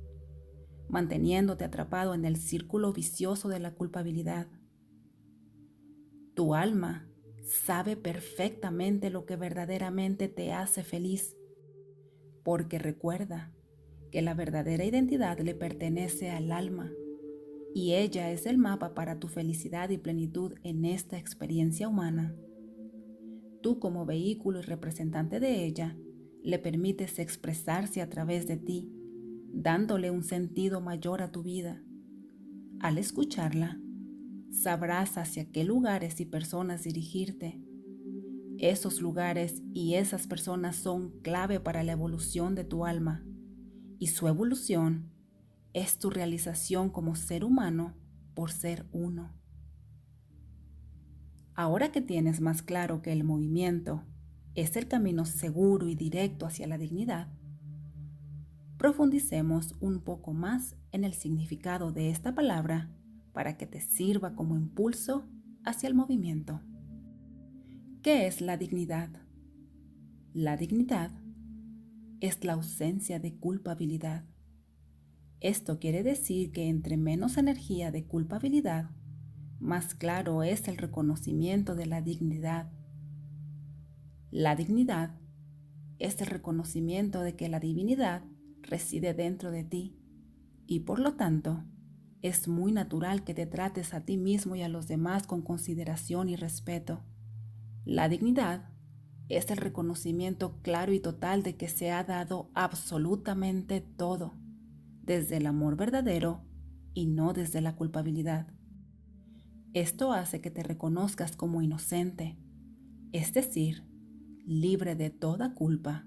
manteniéndote 0.88 1.64
atrapado 1.64 2.14
en 2.14 2.24
el 2.24 2.36
círculo 2.36 2.92
vicioso 2.92 3.48
de 3.48 3.58
la 3.58 3.74
culpabilidad. 3.74 4.46
Tu 6.36 6.54
alma 6.54 7.10
sabe 7.42 7.96
perfectamente 7.96 9.10
lo 9.10 9.26
que 9.26 9.34
verdaderamente 9.34 10.28
te 10.28 10.52
hace 10.52 10.84
feliz, 10.84 11.36
porque 12.42 12.78
recuerda 12.78 13.52
que 14.10 14.22
la 14.22 14.34
verdadera 14.34 14.84
identidad 14.84 15.38
le 15.38 15.54
pertenece 15.54 16.30
al 16.30 16.52
alma 16.52 16.90
y 17.74 17.94
ella 17.94 18.32
es 18.32 18.46
el 18.46 18.58
mapa 18.58 18.94
para 18.94 19.18
tu 19.18 19.28
felicidad 19.28 19.90
y 19.90 19.98
plenitud 19.98 20.54
en 20.64 20.84
esta 20.84 21.18
experiencia 21.18 21.88
humana. 21.88 22.34
Tú 23.62 23.78
como 23.78 24.06
vehículo 24.06 24.60
y 24.60 24.62
representante 24.62 25.38
de 25.38 25.64
ella, 25.64 25.96
le 26.42 26.58
permites 26.58 27.18
expresarse 27.18 28.00
a 28.00 28.08
través 28.08 28.46
de 28.48 28.56
ti, 28.56 28.90
dándole 29.52 30.10
un 30.10 30.24
sentido 30.24 30.80
mayor 30.80 31.22
a 31.22 31.30
tu 31.30 31.42
vida. 31.42 31.82
Al 32.80 32.98
escucharla, 32.98 33.78
sabrás 34.50 35.18
hacia 35.18 35.50
qué 35.52 35.64
lugares 35.64 36.20
y 36.20 36.24
personas 36.24 36.82
dirigirte. 36.82 37.60
Esos 38.60 39.00
lugares 39.00 39.62
y 39.72 39.94
esas 39.94 40.26
personas 40.26 40.76
son 40.76 41.22
clave 41.22 41.60
para 41.60 41.82
la 41.82 41.92
evolución 41.92 42.54
de 42.54 42.62
tu 42.62 42.84
alma 42.84 43.24
y 43.98 44.08
su 44.08 44.28
evolución 44.28 45.10
es 45.72 45.98
tu 45.98 46.10
realización 46.10 46.90
como 46.90 47.16
ser 47.16 47.42
humano 47.42 47.94
por 48.34 48.50
ser 48.50 48.86
uno. 48.92 49.32
Ahora 51.54 51.90
que 51.90 52.02
tienes 52.02 52.42
más 52.42 52.60
claro 52.60 53.00
que 53.00 53.12
el 53.12 53.24
movimiento 53.24 54.04
es 54.54 54.76
el 54.76 54.88
camino 54.88 55.24
seguro 55.24 55.88
y 55.88 55.94
directo 55.94 56.44
hacia 56.44 56.66
la 56.66 56.76
dignidad, 56.76 57.28
profundicemos 58.76 59.74
un 59.80 60.02
poco 60.02 60.34
más 60.34 60.76
en 60.92 61.04
el 61.04 61.14
significado 61.14 61.92
de 61.92 62.10
esta 62.10 62.34
palabra 62.34 62.90
para 63.32 63.56
que 63.56 63.66
te 63.66 63.80
sirva 63.80 64.34
como 64.34 64.54
impulso 64.54 65.24
hacia 65.64 65.88
el 65.88 65.94
movimiento. 65.94 66.60
¿Qué 68.02 68.26
es 68.26 68.40
la 68.40 68.56
dignidad? 68.56 69.10
La 70.32 70.56
dignidad 70.56 71.10
es 72.20 72.42
la 72.46 72.54
ausencia 72.54 73.20
de 73.20 73.36
culpabilidad. 73.36 74.24
Esto 75.40 75.78
quiere 75.78 76.02
decir 76.02 76.50
que 76.50 76.68
entre 76.70 76.96
menos 76.96 77.36
energía 77.36 77.90
de 77.90 78.06
culpabilidad 78.06 78.88
más 79.58 79.94
claro 79.94 80.42
es 80.42 80.66
el 80.66 80.78
reconocimiento 80.78 81.74
de 81.74 81.84
la 81.84 82.00
dignidad. 82.00 82.72
La 84.30 84.56
dignidad 84.56 85.20
es 85.98 86.22
el 86.22 86.28
reconocimiento 86.28 87.20
de 87.20 87.36
que 87.36 87.50
la 87.50 87.60
divinidad 87.60 88.24
reside 88.62 89.12
dentro 89.12 89.50
de 89.50 89.62
ti 89.62 89.94
y 90.66 90.80
por 90.80 91.00
lo 91.00 91.16
tanto 91.16 91.64
es 92.22 92.48
muy 92.48 92.72
natural 92.72 93.24
que 93.24 93.34
te 93.34 93.44
trates 93.44 93.92
a 93.92 94.06
ti 94.06 94.16
mismo 94.16 94.56
y 94.56 94.62
a 94.62 94.70
los 94.70 94.88
demás 94.88 95.26
con 95.26 95.42
consideración 95.42 96.30
y 96.30 96.36
respeto. 96.36 97.04
La 97.84 98.08
dignidad 98.08 98.68
es 99.28 99.50
el 99.50 99.56
reconocimiento 99.56 100.60
claro 100.62 100.92
y 100.92 101.00
total 101.00 101.42
de 101.42 101.56
que 101.56 101.68
se 101.68 101.92
ha 101.92 102.04
dado 102.04 102.50
absolutamente 102.54 103.80
todo, 103.80 104.34
desde 105.02 105.36
el 105.38 105.46
amor 105.46 105.76
verdadero 105.76 106.42
y 106.94 107.06
no 107.06 107.32
desde 107.32 107.60
la 107.60 107.76
culpabilidad. 107.76 108.48
Esto 109.72 110.12
hace 110.12 110.40
que 110.40 110.50
te 110.50 110.64
reconozcas 110.64 111.36
como 111.36 111.62
inocente, 111.62 112.36
es 113.12 113.32
decir, 113.32 113.84
libre 114.44 114.96
de 114.96 115.10
toda 115.10 115.54
culpa. 115.54 116.06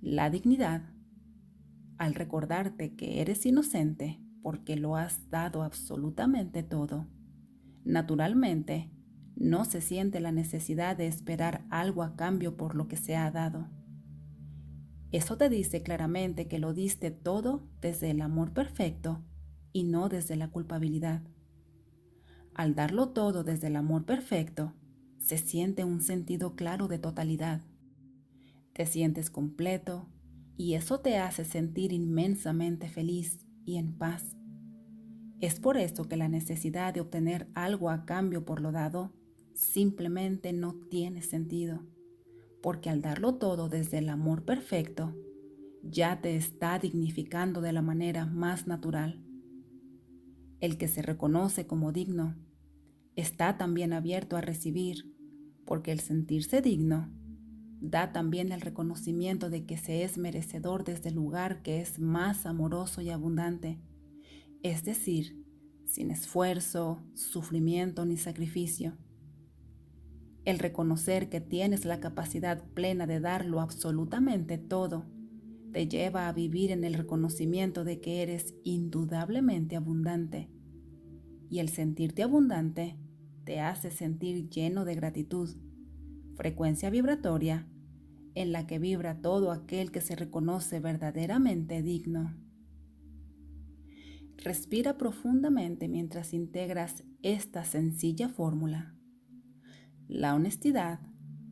La 0.00 0.28
dignidad, 0.28 0.92
al 1.98 2.14
recordarte 2.14 2.96
que 2.96 3.20
eres 3.20 3.46
inocente 3.46 4.20
porque 4.42 4.76
lo 4.76 4.96
has 4.96 5.30
dado 5.30 5.62
absolutamente 5.62 6.62
todo, 6.64 7.06
naturalmente 7.84 8.90
no 9.36 9.66
se 9.66 9.82
siente 9.82 10.18
la 10.18 10.32
necesidad 10.32 10.96
de 10.96 11.06
esperar 11.06 11.64
algo 11.70 12.02
a 12.02 12.16
cambio 12.16 12.56
por 12.56 12.74
lo 12.74 12.88
que 12.88 12.96
se 12.96 13.16
ha 13.16 13.30
dado. 13.30 13.68
Eso 15.12 15.36
te 15.36 15.48
dice 15.48 15.82
claramente 15.82 16.48
que 16.48 16.58
lo 16.58 16.72
diste 16.72 17.10
todo 17.10 17.62
desde 17.80 18.10
el 18.10 18.22
amor 18.22 18.52
perfecto 18.52 19.22
y 19.72 19.84
no 19.84 20.08
desde 20.08 20.36
la 20.36 20.50
culpabilidad. 20.50 21.22
Al 22.54 22.74
darlo 22.74 23.10
todo 23.10 23.44
desde 23.44 23.66
el 23.66 23.76
amor 23.76 24.06
perfecto, 24.06 24.72
se 25.18 25.36
siente 25.36 25.84
un 25.84 26.00
sentido 26.00 26.56
claro 26.56 26.88
de 26.88 26.98
totalidad. 26.98 27.60
Te 28.72 28.86
sientes 28.86 29.30
completo 29.30 30.08
y 30.56 30.74
eso 30.74 31.00
te 31.00 31.18
hace 31.18 31.44
sentir 31.44 31.92
inmensamente 31.92 32.88
feliz 32.88 33.46
y 33.66 33.76
en 33.76 33.92
paz. 33.98 34.36
Es 35.40 35.60
por 35.60 35.76
eso 35.76 36.08
que 36.08 36.16
la 36.16 36.28
necesidad 36.28 36.94
de 36.94 37.02
obtener 37.02 37.48
algo 37.54 37.90
a 37.90 38.06
cambio 38.06 38.46
por 38.46 38.60
lo 38.60 38.72
dado 38.72 39.12
simplemente 39.56 40.52
no 40.52 40.74
tiene 40.74 41.22
sentido, 41.22 41.82
porque 42.62 42.90
al 42.90 43.00
darlo 43.00 43.36
todo 43.36 43.68
desde 43.68 43.98
el 43.98 44.10
amor 44.10 44.44
perfecto, 44.44 45.16
ya 45.82 46.20
te 46.20 46.36
está 46.36 46.78
dignificando 46.78 47.60
de 47.60 47.72
la 47.72 47.82
manera 47.82 48.26
más 48.26 48.66
natural. 48.66 49.24
El 50.60 50.76
que 50.76 50.88
se 50.88 51.02
reconoce 51.02 51.66
como 51.66 51.92
digno 51.92 52.36
está 53.14 53.56
también 53.56 53.92
abierto 53.92 54.36
a 54.36 54.42
recibir, 54.42 55.14
porque 55.64 55.90
el 55.90 56.00
sentirse 56.00 56.60
digno 56.60 57.10
da 57.80 58.12
también 58.12 58.52
el 58.52 58.60
reconocimiento 58.60 59.48
de 59.48 59.64
que 59.64 59.76
se 59.76 60.02
es 60.02 60.18
merecedor 60.18 60.84
desde 60.84 61.10
el 61.10 61.14
lugar 61.14 61.62
que 61.62 61.80
es 61.80 61.98
más 61.98 62.46
amoroso 62.46 63.00
y 63.00 63.10
abundante, 63.10 63.80
es 64.62 64.84
decir, 64.84 65.44
sin 65.84 66.10
esfuerzo, 66.10 67.02
sufrimiento 67.14 68.04
ni 68.04 68.16
sacrificio. 68.16 68.96
El 70.46 70.60
reconocer 70.60 71.28
que 71.28 71.40
tienes 71.40 71.84
la 71.84 71.98
capacidad 71.98 72.62
plena 72.72 73.08
de 73.08 73.18
darlo 73.18 73.60
absolutamente 73.60 74.58
todo 74.58 75.04
te 75.72 75.88
lleva 75.88 76.28
a 76.28 76.32
vivir 76.32 76.70
en 76.70 76.84
el 76.84 76.94
reconocimiento 76.94 77.82
de 77.82 78.00
que 78.00 78.22
eres 78.22 78.54
indudablemente 78.62 79.74
abundante. 79.74 80.48
Y 81.50 81.58
el 81.58 81.68
sentirte 81.68 82.22
abundante 82.22 82.96
te 83.44 83.58
hace 83.58 83.90
sentir 83.90 84.48
lleno 84.48 84.84
de 84.84 84.94
gratitud, 84.94 85.50
frecuencia 86.36 86.90
vibratoria 86.90 87.66
en 88.36 88.52
la 88.52 88.68
que 88.68 88.78
vibra 88.78 89.20
todo 89.20 89.50
aquel 89.50 89.90
que 89.90 90.00
se 90.00 90.14
reconoce 90.14 90.78
verdaderamente 90.78 91.82
digno. 91.82 92.36
Respira 94.36 94.96
profundamente 94.96 95.88
mientras 95.88 96.32
integras 96.32 97.02
esta 97.22 97.64
sencilla 97.64 98.28
fórmula. 98.28 98.95
La 100.08 100.36
honestidad 100.36 101.00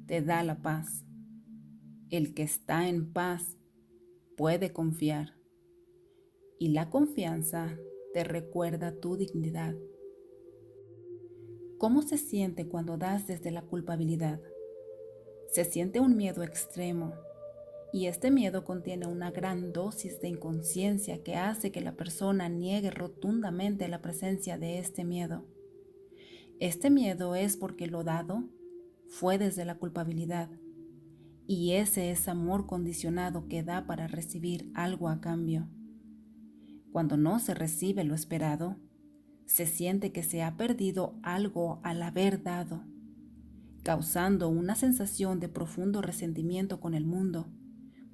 te 0.06 0.22
da 0.22 0.44
la 0.44 0.62
paz. 0.62 1.04
El 2.08 2.34
que 2.34 2.44
está 2.44 2.88
en 2.88 3.12
paz 3.12 3.56
puede 4.36 4.72
confiar. 4.72 5.34
Y 6.60 6.68
la 6.68 6.88
confianza 6.88 7.76
te 8.12 8.22
recuerda 8.22 9.00
tu 9.00 9.16
dignidad. 9.16 9.74
¿Cómo 11.78 12.02
se 12.02 12.16
siente 12.16 12.68
cuando 12.68 12.96
das 12.96 13.26
desde 13.26 13.50
la 13.50 13.62
culpabilidad? 13.62 14.40
Se 15.50 15.64
siente 15.64 15.98
un 15.98 16.16
miedo 16.16 16.44
extremo 16.44 17.12
y 17.92 18.06
este 18.06 18.30
miedo 18.30 18.64
contiene 18.64 19.08
una 19.08 19.32
gran 19.32 19.72
dosis 19.72 20.20
de 20.20 20.28
inconsciencia 20.28 21.24
que 21.24 21.34
hace 21.34 21.72
que 21.72 21.80
la 21.80 21.96
persona 21.96 22.48
niegue 22.48 22.92
rotundamente 22.92 23.88
la 23.88 24.00
presencia 24.00 24.58
de 24.58 24.78
este 24.78 25.02
miedo. 25.02 25.44
Este 26.60 26.88
miedo 26.90 27.34
es 27.34 27.56
porque 27.56 27.86
lo 27.86 28.04
dado 28.04 28.44
fue 29.08 29.38
desde 29.38 29.64
la 29.64 29.76
culpabilidad 29.76 30.48
y 31.46 31.72
ese 31.72 32.10
es 32.10 32.28
amor 32.28 32.66
condicionado 32.66 33.48
que 33.48 33.62
da 33.62 33.86
para 33.86 34.06
recibir 34.06 34.70
algo 34.74 35.08
a 35.08 35.20
cambio. 35.20 35.68
Cuando 36.92 37.16
no 37.16 37.38
se 37.38 37.54
recibe 37.54 38.04
lo 38.04 38.14
esperado, 38.14 38.76
se 39.46 39.66
siente 39.66 40.12
que 40.12 40.22
se 40.22 40.42
ha 40.42 40.56
perdido 40.56 41.18
algo 41.22 41.80
al 41.82 42.02
haber 42.02 42.42
dado, 42.42 42.84
causando 43.82 44.48
una 44.48 44.74
sensación 44.74 45.40
de 45.40 45.48
profundo 45.48 46.00
resentimiento 46.02 46.80
con 46.80 46.94
el 46.94 47.04
mundo 47.04 47.48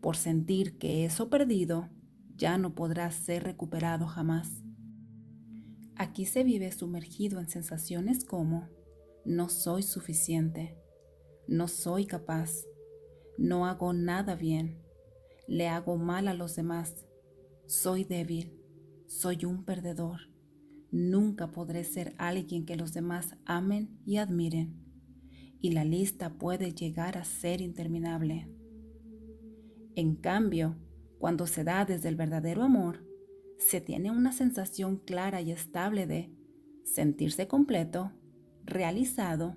por 0.01 0.17
sentir 0.17 0.79
que 0.79 1.05
eso 1.05 1.29
perdido 1.29 1.89
ya 2.37 2.57
no 2.57 2.75
podrá 2.75 3.11
ser 3.11 3.45
recuperado 3.45 4.07
jamás. 4.07 4.63
Aquí 6.01 6.25
se 6.25 6.45
vive 6.45 6.73
sumergido 6.73 7.41
en 7.41 7.51
sensaciones 7.51 8.25
como 8.25 8.71
no 9.27 9.51
soy 9.51 9.83
suficiente, 9.83 10.79
no 11.47 11.69
soy 11.69 12.07
capaz, 12.07 12.65
no 13.37 13.67
hago 13.67 13.93
nada 13.93 14.35
bien, 14.35 14.81
le 15.47 15.69
hago 15.69 15.99
mal 15.99 16.29
a 16.29 16.33
los 16.33 16.57
demás, 16.57 17.05
soy 17.67 18.05
débil, 18.05 18.59
soy 19.09 19.45
un 19.45 19.67
perdedor, 19.67 20.21
nunca 20.91 21.51
podré 21.51 21.85
ser 21.85 22.15
alguien 22.17 22.65
que 22.65 22.77
los 22.77 22.95
demás 22.95 23.37
amen 23.45 24.01
y 24.07 24.17
admiren. 24.17 24.83
Y 25.61 25.73
la 25.73 25.85
lista 25.85 26.39
puede 26.39 26.73
llegar 26.73 27.19
a 27.19 27.25
ser 27.25 27.61
interminable. 27.61 28.49
En 29.97 30.17
cambio, 30.17 30.79
cuando 31.19 31.47
se 31.47 31.63
da 31.63 31.85
desde 31.85 32.09
el 32.09 32.17
verdadero 32.17 32.63
amor, 32.63 33.10
se 33.61 33.81
tiene 33.81 34.11
una 34.11 34.33
sensación 34.33 34.97
clara 34.97 35.43
y 35.43 35.53
estable 35.53 36.07
de 36.07 36.35
sentirse 36.85 37.47
completo, 37.47 38.11
realizado, 38.65 39.57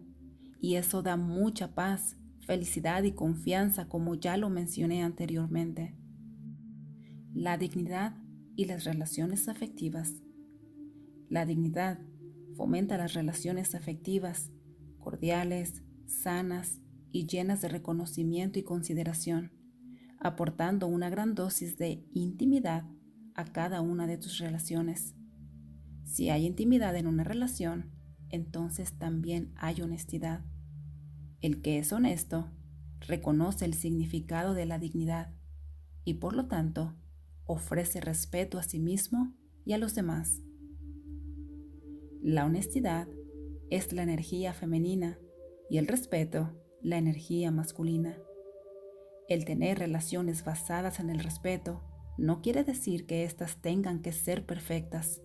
y 0.60 0.76
eso 0.76 1.02
da 1.02 1.18
mucha 1.18 1.74
paz, 1.74 2.18
felicidad 2.42 3.04
y 3.04 3.14
confianza 3.14 3.88
como 3.88 4.16
ya 4.16 4.38
lo 4.38 4.50
mencioné 4.50 5.04
anteriormente. 5.04 5.96
La 7.34 7.58
dignidad 7.58 8.16
y 8.56 8.66
las 8.66 8.84
relaciones 8.84 9.48
afectivas. 9.48 10.22
La 11.30 11.46
dignidad 11.46 12.00
fomenta 12.56 12.98
las 12.98 13.14
relaciones 13.14 13.74
afectivas, 13.74 14.52
cordiales, 15.00 15.82
sanas 16.06 16.82
y 17.12 17.26
llenas 17.26 17.62
de 17.62 17.70
reconocimiento 17.70 18.60
y 18.60 18.64
consideración, 18.64 19.54
aportando 20.20 20.88
una 20.88 21.10
gran 21.10 21.36
dosis 21.36 21.78
de 21.78 22.06
intimidad 22.14 22.86
a 23.36 23.46
cada 23.46 23.82
una 23.82 24.08
de 24.08 24.18
tus 24.18 24.38
relaciones. 24.40 25.16
Si 26.06 26.30
hay 26.30 26.46
intimidad 26.46 26.96
en 26.96 27.08
una 27.08 27.24
relación, 27.24 27.92
entonces 28.30 28.98
también 28.98 29.54
hay 29.56 29.82
honestidad. 29.82 30.44
El 31.42 31.62
que 31.62 31.80
es 31.80 31.92
honesto 31.92 32.52
reconoce 33.02 33.66
el 33.66 33.74
significado 33.74 34.54
de 34.54 34.66
la 34.66 34.80
dignidad 34.80 35.34
y 36.06 36.16
por 36.16 36.36
lo 36.36 36.48
tanto 36.48 36.96
ofrece 37.46 38.00
respeto 38.02 38.58
a 38.58 38.64
sí 38.64 38.80
mismo 38.80 39.36
y 39.66 39.74
a 39.74 39.78
los 39.78 39.96
demás. 39.96 40.42
La 42.22 42.46
honestidad 42.46 43.08
es 43.70 43.92
la 43.92 44.04
energía 44.04 44.54
femenina 44.54 45.18
y 45.70 45.78
el 45.78 45.88
respeto 45.88 46.60
la 46.82 46.98
energía 46.98 47.52
masculina. 47.52 48.18
El 49.28 49.46
tener 49.46 49.80
relaciones 49.80 50.44
basadas 50.44 51.00
en 51.00 51.10
el 51.10 51.20
respeto 51.20 51.82
no 52.18 52.42
quiere 52.42 52.64
decir 52.64 53.06
que 53.06 53.24
éstas 53.24 53.62
tengan 53.62 54.02
que 54.02 54.12
ser 54.12 54.46
perfectas, 54.46 55.22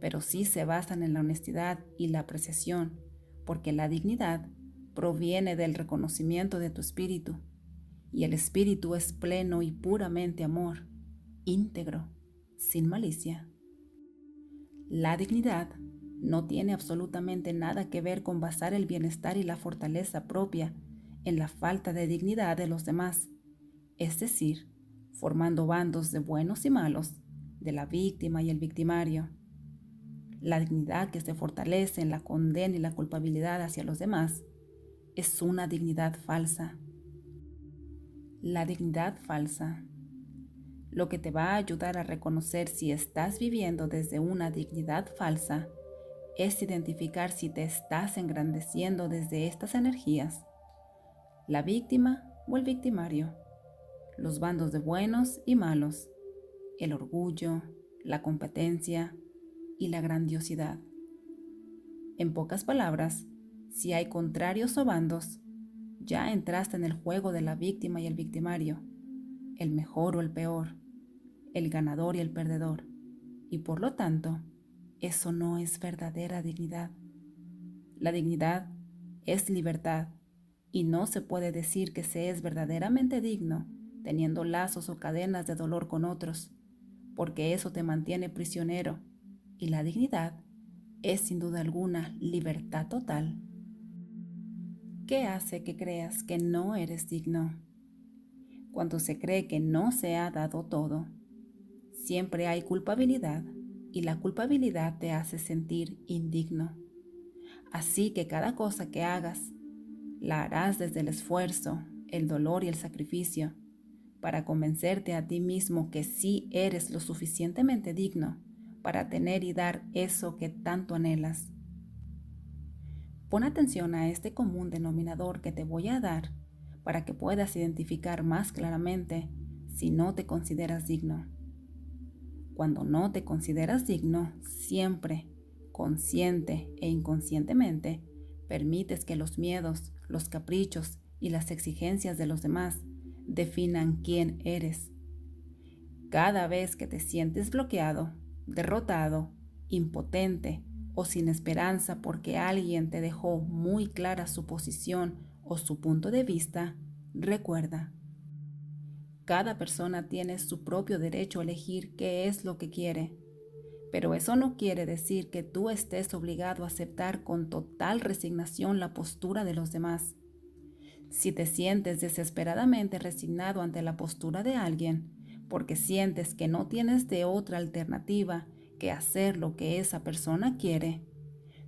pero 0.00 0.20
sí 0.20 0.44
se 0.44 0.64
basan 0.64 1.02
en 1.02 1.14
la 1.14 1.20
honestidad 1.20 1.84
y 1.98 2.08
la 2.08 2.20
apreciación, 2.20 3.00
porque 3.44 3.72
la 3.72 3.88
dignidad 3.88 4.48
proviene 4.94 5.56
del 5.56 5.74
reconocimiento 5.74 6.58
de 6.58 6.70
tu 6.70 6.80
espíritu, 6.80 7.38
y 8.12 8.24
el 8.24 8.32
espíritu 8.32 8.94
es 8.94 9.12
pleno 9.12 9.62
y 9.62 9.70
puramente 9.70 10.44
amor, 10.44 10.88
íntegro, 11.44 12.08
sin 12.56 12.88
malicia. 12.88 13.48
La 14.88 15.16
dignidad 15.16 15.70
no 16.20 16.46
tiene 16.46 16.74
absolutamente 16.74 17.52
nada 17.52 17.88
que 17.88 18.00
ver 18.00 18.22
con 18.22 18.40
basar 18.40 18.74
el 18.74 18.86
bienestar 18.86 19.36
y 19.36 19.42
la 19.42 19.56
fortaleza 19.56 20.26
propia 20.26 20.74
en 21.24 21.38
la 21.38 21.48
falta 21.48 21.92
de 21.92 22.06
dignidad 22.06 22.56
de 22.56 22.66
los 22.66 22.84
demás, 22.84 23.28
es 23.96 24.18
decir, 24.18 24.69
formando 25.12 25.66
bandos 25.66 26.10
de 26.10 26.18
buenos 26.18 26.64
y 26.64 26.70
malos, 26.70 27.14
de 27.60 27.72
la 27.72 27.86
víctima 27.86 28.42
y 28.42 28.50
el 28.50 28.58
victimario. 28.58 29.28
La 30.40 30.58
dignidad 30.58 31.10
que 31.10 31.20
se 31.20 31.34
fortalece 31.34 32.00
en 32.00 32.10
la 32.10 32.20
condena 32.20 32.76
y 32.76 32.78
la 32.80 32.94
culpabilidad 32.94 33.60
hacia 33.62 33.84
los 33.84 33.98
demás 33.98 34.42
es 35.14 35.42
una 35.42 35.66
dignidad 35.66 36.18
falsa. 36.24 36.78
La 38.40 38.64
dignidad 38.64 39.18
falsa. 39.26 39.84
Lo 40.90 41.08
que 41.08 41.18
te 41.18 41.30
va 41.30 41.52
a 41.52 41.56
ayudar 41.56 41.98
a 41.98 42.02
reconocer 42.02 42.68
si 42.68 42.90
estás 42.90 43.38
viviendo 43.38 43.86
desde 43.86 44.18
una 44.18 44.50
dignidad 44.50 45.08
falsa 45.18 45.68
es 46.38 46.62
identificar 46.62 47.30
si 47.30 47.50
te 47.50 47.62
estás 47.62 48.16
engrandeciendo 48.16 49.08
desde 49.08 49.46
estas 49.46 49.74
energías, 49.74 50.42
la 51.46 51.62
víctima 51.62 52.24
o 52.46 52.56
el 52.56 52.64
victimario 52.64 53.34
los 54.20 54.38
bandos 54.38 54.70
de 54.70 54.78
buenos 54.78 55.40
y 55.46 55.56
malos, 55.56 56.10
el 56.78 56.92
orgullo, 56.92 57.62
la 58.04 58.22
competencia 58.22 59.16
y 59.78 59.88
la 59.88 60.00
grandiosidad. 60.00 60.78
En 62.18 62.34
pocas 62.34 62.64
palabras, 62.64 63.26
si 63.70 63.94
hay 63.94 64.10
contrarios 64.10 64.76
o 64.76 64.84
bandos, 64.84 65.40
ya 66.00 66.32
entraste 66.32 66.76
en 66.76 66.84
el 66.84 66.92
juego 66.92 67.32
de 67.32 67.40
la 67.40 67.54
víctima 67.54 68.00
y 68.00 68.06
el 68.06 68.14
victimario, 68.14 68.82
el 69.56 69.70
mejor 69.70 70.16
o 70.16 70.20
el 70.20 70.30
peor, 70.30 70.76
el 71.54 71.70
ganador 71.70 72.16
y 72.16 72.20
el 72.20 72.30
perdedor, 72.30 72.84
y 73.48 73.58
por 73.58 73.80
lo 73.80 73.94
tanto, 73.94 74.40
eso 75.00 75.32
no 75.32 75.58
es 75.58 75.80
verdadera 75.80 76.42
dignidad. 76.42 76.90
La 77.98 78.12
dignidad 78.12 78.70
es 79.24 79.48
libertad, 79.48 80.08
y 80.72 80.84
no 80.84 81.06
se 81.06 81.20
puede 81.20 81.52
decir 81.52 81.92
que 81.92 82.02
se 82.02 82.28
es 82.28 82.42
verdaderamente 82.42 83.20
digno 83.20 83.66
teniendo 84.02 84.44
lazos 84.44 84.88
o 84.88 84.98
cadenas 84.98 85.46
de 85.46 85.54
dolor 85.54 85.88
con 85.88 86.04
otros, 86.04 86.52
porque 87.14 87.52
eso 87.52 87.72
te 87.72 87.82
mantiene 87.82 88.28
prisionero 88.28 88.98
y 89.58 89.68
la 89.68 89.82
dignidad 89.82 90.40
es 91.02 91.20
sin 91.20 91.38
duda 91.38 91.60
alguna 91.60 92.16
libertad 92.18 92.88
total. 92.88 93.40
¿Qué 95.06 95.24
hace 95.24 95.64
que 95.64 95.76
creas 95.76 96.22
que 96.22 96.38
no 96.38 96.76
eres 96.76 97.08
digno? 97.08 97.58
Cuando 98.72 99.00
se 99.00 99.18
cree 99.18 99.48
que 99.48 99.60
no 99.60 99.92
se 99.92 100.16
ha 100.16 100.30
dado 100.30 100.64
todo, 100.64 101.08
siempre 101.92 102.46
hay 102.46 102.62
culpabilidad 102.62 103.44
y 103.92 104.02
la 104.02 104.20
culpabilidad 104.20 104.98
te 104.98 105.10
hace 105.10 105.38
sentir 105.38 106.02
indigno. 106.06 106.76
Así 107.72 108.12
que 108.12 108.26
cada 108.26 108.54
cosa 108.54 108.90
que 108.90 109.02
hagas, 109.02 109.52
la 110.20 110.42
harás 110.42 110.78
desde 110.78 111.00
el 111.00 111.08
esfuerzo, 111.08 111.84
el 112.08 112.28
dolor 112.28 112.62
y 112.64 112.68
el 112.68 112.74
sacrificio, 112.74 113.54
para 114.20 114.44
convencerte 114.44 115.14
a 115.14 115.26
ti 115.26 115.40
mismo 115.40 115.90
que 115.90 116.04
sí 116.04 116.48
eres 116.50 116.90
lo 116.90 117.00
suficientemente 117.00 117.94
digno 117.94 118.38
para 118.82 119.08
tener 119.08 119.44
y 119.44 119.52
dar 119.52 119.84
eso 119.92 120.36
que 120.36 120.48
tanto 120.48 120.94
anhelas. 120.94 121.50
Pon 123.28 123.44
atención 123.44 123.94
a 123.94 124.08
este 124.08 124.34
común 124.34 124.70
denominador 124.70 125.40
que 125.40 125.52
te 125.52 125.64
voy 125.64 125.88
a 125.88 126.00
dar 126.00 126.32
para 126.82 127.04
que 127.04 127.14
puedas 127.14 127.54
identificar 127.56 128.24
más 128.24 128.52
claramente 128.52 129.28
si 129.74 129.90
no 129.90 130.14
te 130.14 130.26
consideras 130.26 130.86
digno. 130.86 131.28
Cuando 132.54 132.84
no 132.84 133.12
te 133.12 133.24
consideras 133.24 133.86
digno, 133.86 134.32
siempre, 134.42 135.28
consciente 135.72 136.68
e 136.80 136.88
inconscientemente, 136.88 138.02
permites 138.48 139.04
que 139.04 139.16
los 139.16 139.38
miedos, 139.38 139.92
los 140.08 140.28
caprichos 140.28 140.98
y 141.20 141.30
las 141.30 141.50
exigencias 141.50 142.18
de 142.18 142.26
los 142.26 142.42
demás 142.42 142.82
definan 143.34 144.02
quién 144.02 144.40
eres. 144.44 144.90
Cada 146.10 146.48
vez 146.48 146.74
que 146.74 146.86
te 146.86 146.98
sientes 146.98 147.50
bloqueado, 147.50 148.12
derrotado, 148.46 149.30
impotente 149.68 150.64
o 150.94 151.04
sin 151.04 151.28
esperanza 151.28 152.02
porque 152.02 152.36
alguien 152.36 152.90
te 152.90 153.00
dejó 153.00 153.38
muy 153.38 153.86
clara 153.86 154.26
su 154.26 154.46
posición 154.46 155.20
o 155.42 155.56
su 155.56 155.80
punto 155.80 156.10
de 156.10 156.24
vista, 156.24 156.76
recuerda. 157.14 157.92
Cada 159.24 159.58
persona 159.58 160.08
tiene 160.08 160.38
su 160.40 160.64
propio 160.64 160.98
derecho 160.98 161.38
a 161.38 161.44
elegir 161.44 161.94
qué 161.94 162.26
es 162.26 162.44
lo 162.44 162.58
que 162.58 162.68
quiere, 162.68 163.16
pero 163.92 164.14
eso 164.14 164.34
no 164.34 164.56
quiere 164.56 164.86
decir 164.86 165.30
que 165.30 165.44
tú 165.44 165.70
estés 165.70 166.12
obligado 166.14 166.64
a 166.64 166.66
aceptar 166.66 167.22
con 167.22 167.48
total 167.48 168.00
resignación 168.00 168.80
la 168.80 168.92
postura 168.92 169.44
de 169.44 169.54
los 169.54 169.70
demás. 169.70 170.16
Si 171.10 171.32
te 171.32 171.44
sientes 171.44 172.00
desesperadamente 172.00 172.98
resignado 172.98 173.62
ante 173.62 173.82
la 173.82 173.96
postura 173.96 174.42
de 174.42 174.54
alguien, 174.54 175.10
porque 175.48 175.74
sientes 175.74 176.34
que 176.34 176.48
no 176.48 176.68
tienes 176.68 177.08
de 177.08 177.24
otra 177.24 177.58
alternativa 177.58 178.46
que 178.78 178.92
hacer 178.92 179.36
lo 179.36 179.56
que 179.56 179.78
esa 179.80 180.04
persona 180.04 180.56
quiere, 180.56 181.02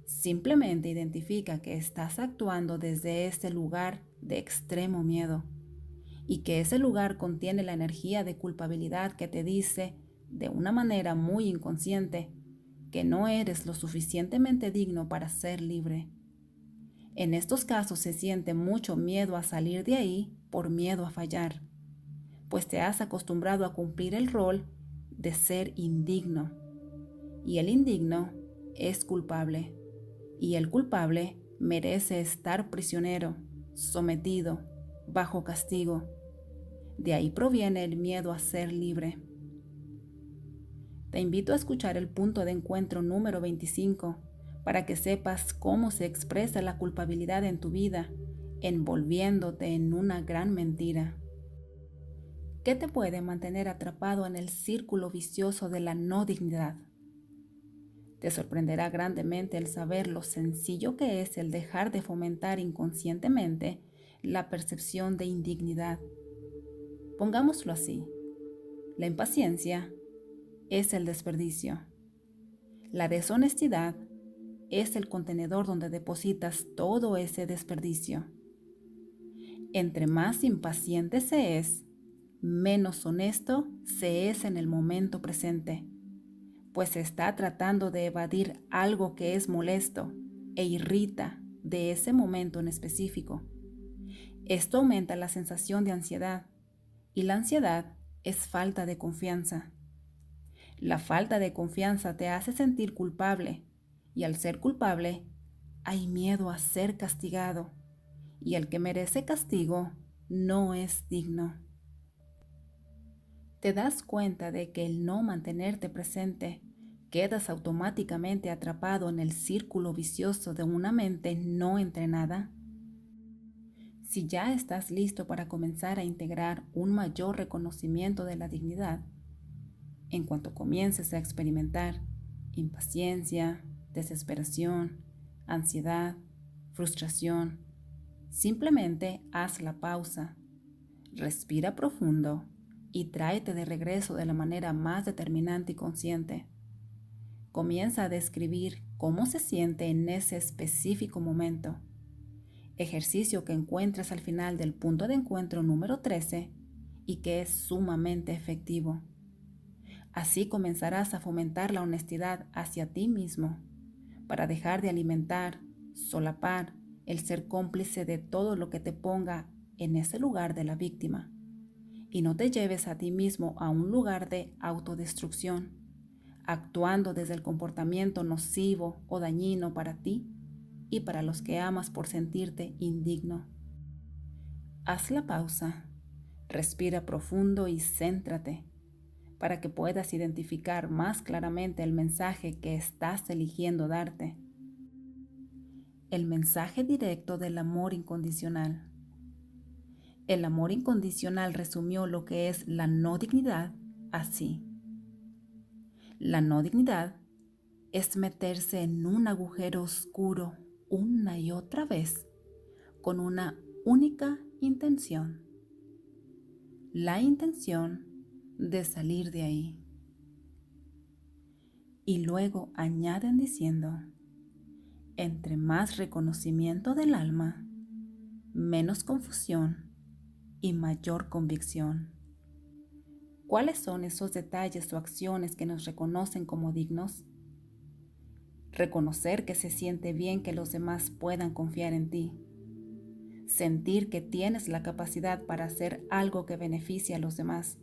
simplemente 0.06 0.88
identifica 0.88 1.60
que 1.60 1.74
estás 1.74 2.18
actuando 2.18 2.78
desde 2.78 3.26
ese 3.26 3.50
lugar 3.50 4.02
de 4.20 4.38
extremo 4.38 5.02
miedo 5.02 5.44
y 6.28 6.38
que 6.38 6.60
ese 6.60 6.78
lugar 6.78 7.16
contiene 7.16 7.64
la 7.64 7.72
energía 7.72 8.22
de 8.22 8.36
culpabilidad 8.36 9.12
que 9.12 9.26
te 9.26 9.42
dice, 9.42 9.96
de 10.30 10.48
una 10.48 10.72
manera 10.72 11.14
muy 11.14 11.48
inconsciente, 11.48 12.30
que 12.90 13.04
no 13.04 13.26
eres 13.26 13.66
lo 13.66 13.74
suficientemente 13.74 14.70
digno 14.70 15.08
para 15.08 15.28
ser 15.28 15.60
libre. 15.60 16.08
En 17.14 17.34
estos 17.34 17.66
casos 17.66 17.98
se 17.98 18.14
siente 18.14 18.54
mucho 18.54 18.96
miedo 18.96 19.36
a 19.36 19.42
salir 19.42 19.84
de 19.84 19.96
ahí 19.96 20.32
por 20.50 20.70
miedo 20.70 21.04
a 21.04 21.10
fallar, 21.10 21.60
pues 22.48 22.66
te 22.66 22.80
has 22.80 23.00
acostumbrado 23.02 23.66
a 23.66 23.74
cumplir 23.74 24.14
el 24.14 24.28
rol 24.28 24.64
de 25.10 25.34
ser 25.34 25.72
indigno. 25.76 26.52
Y 27.44 27.58
el 27.58 27.68
indigno 27.68 28.32
es 28.74 29.04
culpable, 29.04 29.74
y 30.40 30.54
el 30.54 30.70
culpable 30.70 31.36
merece 31.58 32.20
estar 32.20 32.70
prisionero, 32.70 33.36
sometido, 33.74 34.60
bajo 35.06 35.44
castigo. 35.44 36.08
De 36.96 37.12
ahí 37.12 37.30
proviene 37.30 37.84
el 37.84 37.96
miedo 37.96 38.32
a 38.32 38.38
ser 38.38 38.72
libre. 38.72 39.18
Te 41.10 41.20
invito 41.20 41.52
a 41.52 41.56
escuchar 41.56 41.98
el 41.98 42.08
punto 42.08 42.44
de 42.46 42.52
encuentro 42.52 43.02
número 43.02 43.42
25 43.42 44.31
para 44.64 44.86
que 44.86 44.96
sepas 44.96 45.52
cómo 45.52 45.90
se 45.90 46.06
expresa 46.06 46.62
la 46.62 46.78
culpabilidad 46.78 47.44
en 47.44 47.58
tu 47.58 47.70
vida, 47.70 48.10
envolviéndote 48.60 49.66
en 49.74 49.92
una 49.92 50.20
gran 50.20 50.54
mentira. 50.54 51.16
¿Qué 52.64 52.76
te 52.76 52.86
puede 52.86 53.22
mantener 53.22 53.68
atrapado 53.68 54.24
en 54.24 54.36
el 54.36 54.48
círculo 54.48 55.10
vicioso 55.10 55.68
de 55.68 55.80
la 55.80 55.94
no 55.94 56.24
dignidad? 56.24 56.76
Te 58.20 58.30
sorprenderá 58.30 58.88
grandemente 58.88 59.56
el 59.56 59.66
saber 59.66 60.06
lo 60.06 60.22
sencillo 60.22 60.96
que 60.96 61.22
es 61.22 61.38
el 61.38 61.50
dejar 61.50 61.90
de 61.90 62.02
fomentar 62.02 62.60
inconscientemente 62.60 63.82
la 64.22 64.48
percepción 64.48 65.16
de 65.16 65.24
indignidad. 65.24 65.98
Pongámoslo 67.18 67.72
así, 67.72 68.06
la 68.96 69.06
impaciencia 69.06 69.92
es 70.70 70.94
el 70.94 71.04
desperdicio. 71.04 71.80
La 72.92 73.08
deshonestidad 73.08 73.96
es 74.72 74.96
el 74.96 75.08
contenedor 75.08 75.66
donde 75.66 75.90
depositas 75.90 76.64
todo 76.74 77.18
ese 77.18 77.46
desperdicio. 77.46 78.24
Entre 79.74 80.06
más 80.06 80.42
impaciente 80.44 81.20
se 81.20 81.58
es, 81.58 81.84
menos 82.40 83.04
honesto 83.04 83.68
se 83.84 84.30
es 84.30 84.44
en 84.44 84.56
el 84.56 84.66
momento 84.66 85.20
presente, 85.20 85.86
pues 86.72 86.88
se 86.88 87.00
está 87.00 87.36
tratando 87.36 87.90
de 87.90 88.06
evadir 88.06 88.64
algo 88.70 89.14
que 89.14 89.34
es 89.34 89.50
molesto 89.50 90.10
e 90.56 90.64
irrita 90.64 91.38
de 91.62 91.92
ese 91.92 92.14
momento 92.14 92.58
en 92.58 92.66
específico. 92.66 93.42
Esto 94.46 94.78
aumenta 94.78 95.16
la 95.16 95.28
sensación 95.28 95.84
de 95.84 95.92
ansiedad 95.92 96.46
y 97.12 97.24
la 97.24 97.34
ansiedad 97.34 97.94
es 98.24 98.48
falta 98.48 98.86
de 98.86 98.96
confianza. 98.96 99.70
La 100.78 100.98
falta 100.98 101.38
de 101.38 101.52
confianza 101.52 102.16
te 102.16 102.28
hace 102.28 102.52
sentir 102.52 102.94
culpable 102.94 103.66
y 104.14 104.24
al 104.24 104.36
ser 104.36 104.60
culpable 104.60 105.26
hay 105.84 106.06
miedo 106.06 106.50
a 106.50 106.58
ser 106.58 106.96
castigado 106.96 107.70
y 108.40 108.54
el 108.54 108.68
que 108.68 108.78
merece 108.78 109.24
castigo 109.24 109.92
no 110.28 110.74
es 110.74 111.08
digno. 111.08 111.56
Te 113.60 113.72
das 113.72 114.02
cuenta 114.02 114.50
de 114.50 114.72
que 114.72 114.84
el 114.84 115.04
no 115.04 115.22
mantenerte 115.22 115.88
presente 115.88 116.62
quedas 117.10 117.50
automáticamente 117.50 118.50
atrapado 118.50 119.08
en 119.08 119.20
el 119.20 119.32
círculo 119.32 119.92
vicioso 119.92 120.54
de 120.54 120.64
una 120.64 120.90
mente 120.90 121.36
no 121.36 121.78
entrenada. 121.78 122.50
Si 124.08 124.26
ya 124.26 124.52
estás 124.52 124.90
listo 124.90 125.26
para 125.26 125.46
comenzar 125.46 125.98
a 125.98 126.04
integrar 126.04 126.64
un 126.72 126.90
mayor 126.90 127.36
reconocimiento 127.36 128.24
de 128.24 128.36
la 128.36 128.48
dignidad, 128.48 129.04
en 130.08 130.24
cuanto 130.24 130.54
comiences 130.54 131.12
a 131.14 131.18
experimentar 131.18 132.02
impaciencia, 132.54 133.62
desesperación, 133.92 135.02
ansiedad, 135.46 136.16
frustración, 136.72 137.60
simplemente 138.30 139.22
haz 139.32 139.60
la 139.60 139.74
pausa, 139.74 140.36
respira 141.14 141.76
profundo 141.76 142.44
y 142.92 143.06
tráete 143.06 143.54
de 143.54 143.64
regreso 143.64 144.14
de 144.14 144.26
la 144.26 144.34
manera 144.34 144.72
más 144.72 145.04
determinante 145.04 145.72
y 145.72 145.74
consciente. 145.74 146.46
Comienza 147.50 148.04
a 148.04 148.08
describir 148.08 148.82
cómo 148.96 149.26
se 149.26 149.38
siente 149.38 149.86
en 149.86 150.08
ese 150.08 150.36
específico 150.36 151.20
momento. 151.20 151.76
Ejercicio 152.76 153.44
que 153.44 153.52
encuentras 153.52 154.12
al 154.12 154.20
final 154.20 154.56
del 154.56 154.74
punto 154.74 155.06
de 155.06 155.14
encuentro 155.14 155.62
número 155.62 156.00
13 156.00 156.50
y 157.04 157.16
que 157.16 157.42
es 157.42 157.50
sumamente 157.50 158.32
efectivo. 158.32 159.02
Así 160.12 160.46
comenzarás 160.46 161.14
a 161.14 161.20
fomentar 161.20 161.72
la 161.72 161.82
honestidad 161.82 162.46
hacia 162.52 162.86
ti 162.92 163.08
mismo, 163.08 163.58
para 164.26 164.46
dejar 164.46 164.82
de 164.82 164.90
alimentar, 164.90 165.60
solapar, 165.94 166.74
el 167.06 167.18
ser 167.20 167.48
cómplice 167.48 168.04
de 168.04 168.18
todo 168.18 168.56
lo 168.56 168.70
que 168.70 168.80
te 168.80 168.92
ponga 168.92 169.48
en 169.76 169.96
ese 169.96 170.18
lugar 170.18 170.54
de 170.54 170.64
la 170.64 170.76
víctima. 170.76 171.30
Y 172.08 172.22
no 172.22 172.36
te 172.36 172.50
lleves 172.50 172.88
a 172.88 172.98
ti 172.98 173.10
mismo 173.10 173.54
a 173.58 173.70
un 173.70 173.90
lugar 173.90 174.28
de 174.28 174.54
autodestrucción, 174.60 175.72
actuando 176.44 177.14
desde 177.14 177.34
el 177.34 177.42
comportamiento 177.42 178.24
nocivo 178.24 179.02
o 179.08 179.20
dañino 179.20 179.74
para 179.74 180.02
ti 180.02 180.28
y 180.90 181.00
para 181.00 181.22
los 181.22 181.42
que 181.42 181.58
amas 181.58 181.90
por 181.90 182.06
sentirte 182.06 182.76
indigno. 182.78 183.46
Haz 184.84 185.10
la 185.10 185.26
pausa, 185.26 185.86
respira 186.48 187.06
profundo 187.06 187.68
y 187.68 187.80
céntrate 187.80 188.71
para 189.42 189.60
que 189.60 189.68
puedas 189.68 190.14
identificar 190.14 190.88
más 190.88 191.20
claramente 191.20 191.82
el 191.82 191.90
mensaje 191.90 192.60
que 192.60 192.76
estás 192.76 193.28
eligiendo 193.28 193.88
darte. 193.88 194.36
El 196.10 196.26
mensaje 196.26 196.84
directo 196.84 197.38
del 197.38 197.58
amor 197.58 197.92
incondicional. 197.92 198.88
El 200.28 200.44
amor 200.44 200.70
incondicional 200.70 201.54
resumió 201.54 202.06
lo 202.06 202.24
que 202.24 202.48
es 202.48 202.68
la 202.68 202.86
no 202.86 203.18
dignidad 203.18 203.74
así. 204.12 204.64
La 206.20 206.40
no 206.40 206.62
dignidad 206.62 207.16
es 207.90 208.16
meterse 208.16 208.82
en 208.82 209.04
un 209.06 209.26
agujero 209.26 209.82
oscuro 209.82 210.56
una 210.88 211.40
y 211.40 211.50
otra 211.50 211.84
vez 211.84 212.28
con 213.00 213.18
una 213.18 213.58
única 213.84 214.38
intención. 214.60 215.42
La 216.92 217.20
intención 217.20 218.11
de 218.70 218.84
salir 218.84 219.32
de 219.32 219.42
ahí. 219.42 219.76
Y 222.04 222.24
luego 222.24 222.70
añaden 222.74 223.36
diciendo, 223.36 224.00
entre 225.16 225.56
más 225.56 225.96
reconocimiento 225.96 226.94
del 226.94 227.14
alma, 227.14 227.66
menos 228.54 229.02
confusión 229.02 229.90
y 230.60 230.74
mayor 230.74 231.28
convicción. 231.28 232.12
¿Cuáles 233.46 233.78
son 233.78 234.04
esos 234.04 234.32
detalles 234.32 234.92
o 234.92 234.96
acciones 234.96 235.56
que 235.56 235.66
nos 235.66 235.84
reconocen 235.84 236.46
como 236.46 236.72
dignos? 236.72 237.24
Reconocer 238.70 239.44
que 239.44 239.54
se 239.54 239.70
siente 239.70 240.12
bien 240.12 240.42
que 240.42 240.52
los 240.52 240.70
demás 240.72 241.10
puedan 241.10 241.52
confiar 241.52 241.92
en 241.92 242.10
ti. 242.10 242.32
Sentir 243.46 244.08
que 244.08 244.20
tienes 244.20 244.68
la 244.68 244.82
capacidad 244.82 245.44
para 245.44 245.64
hacer 245.64 246.06
algo 246.10 246.46
que 246.46 246.56
beneficie 246.56 247.14
a 247.14 247.18
los 247.18 247.36
demás 247.36 247.76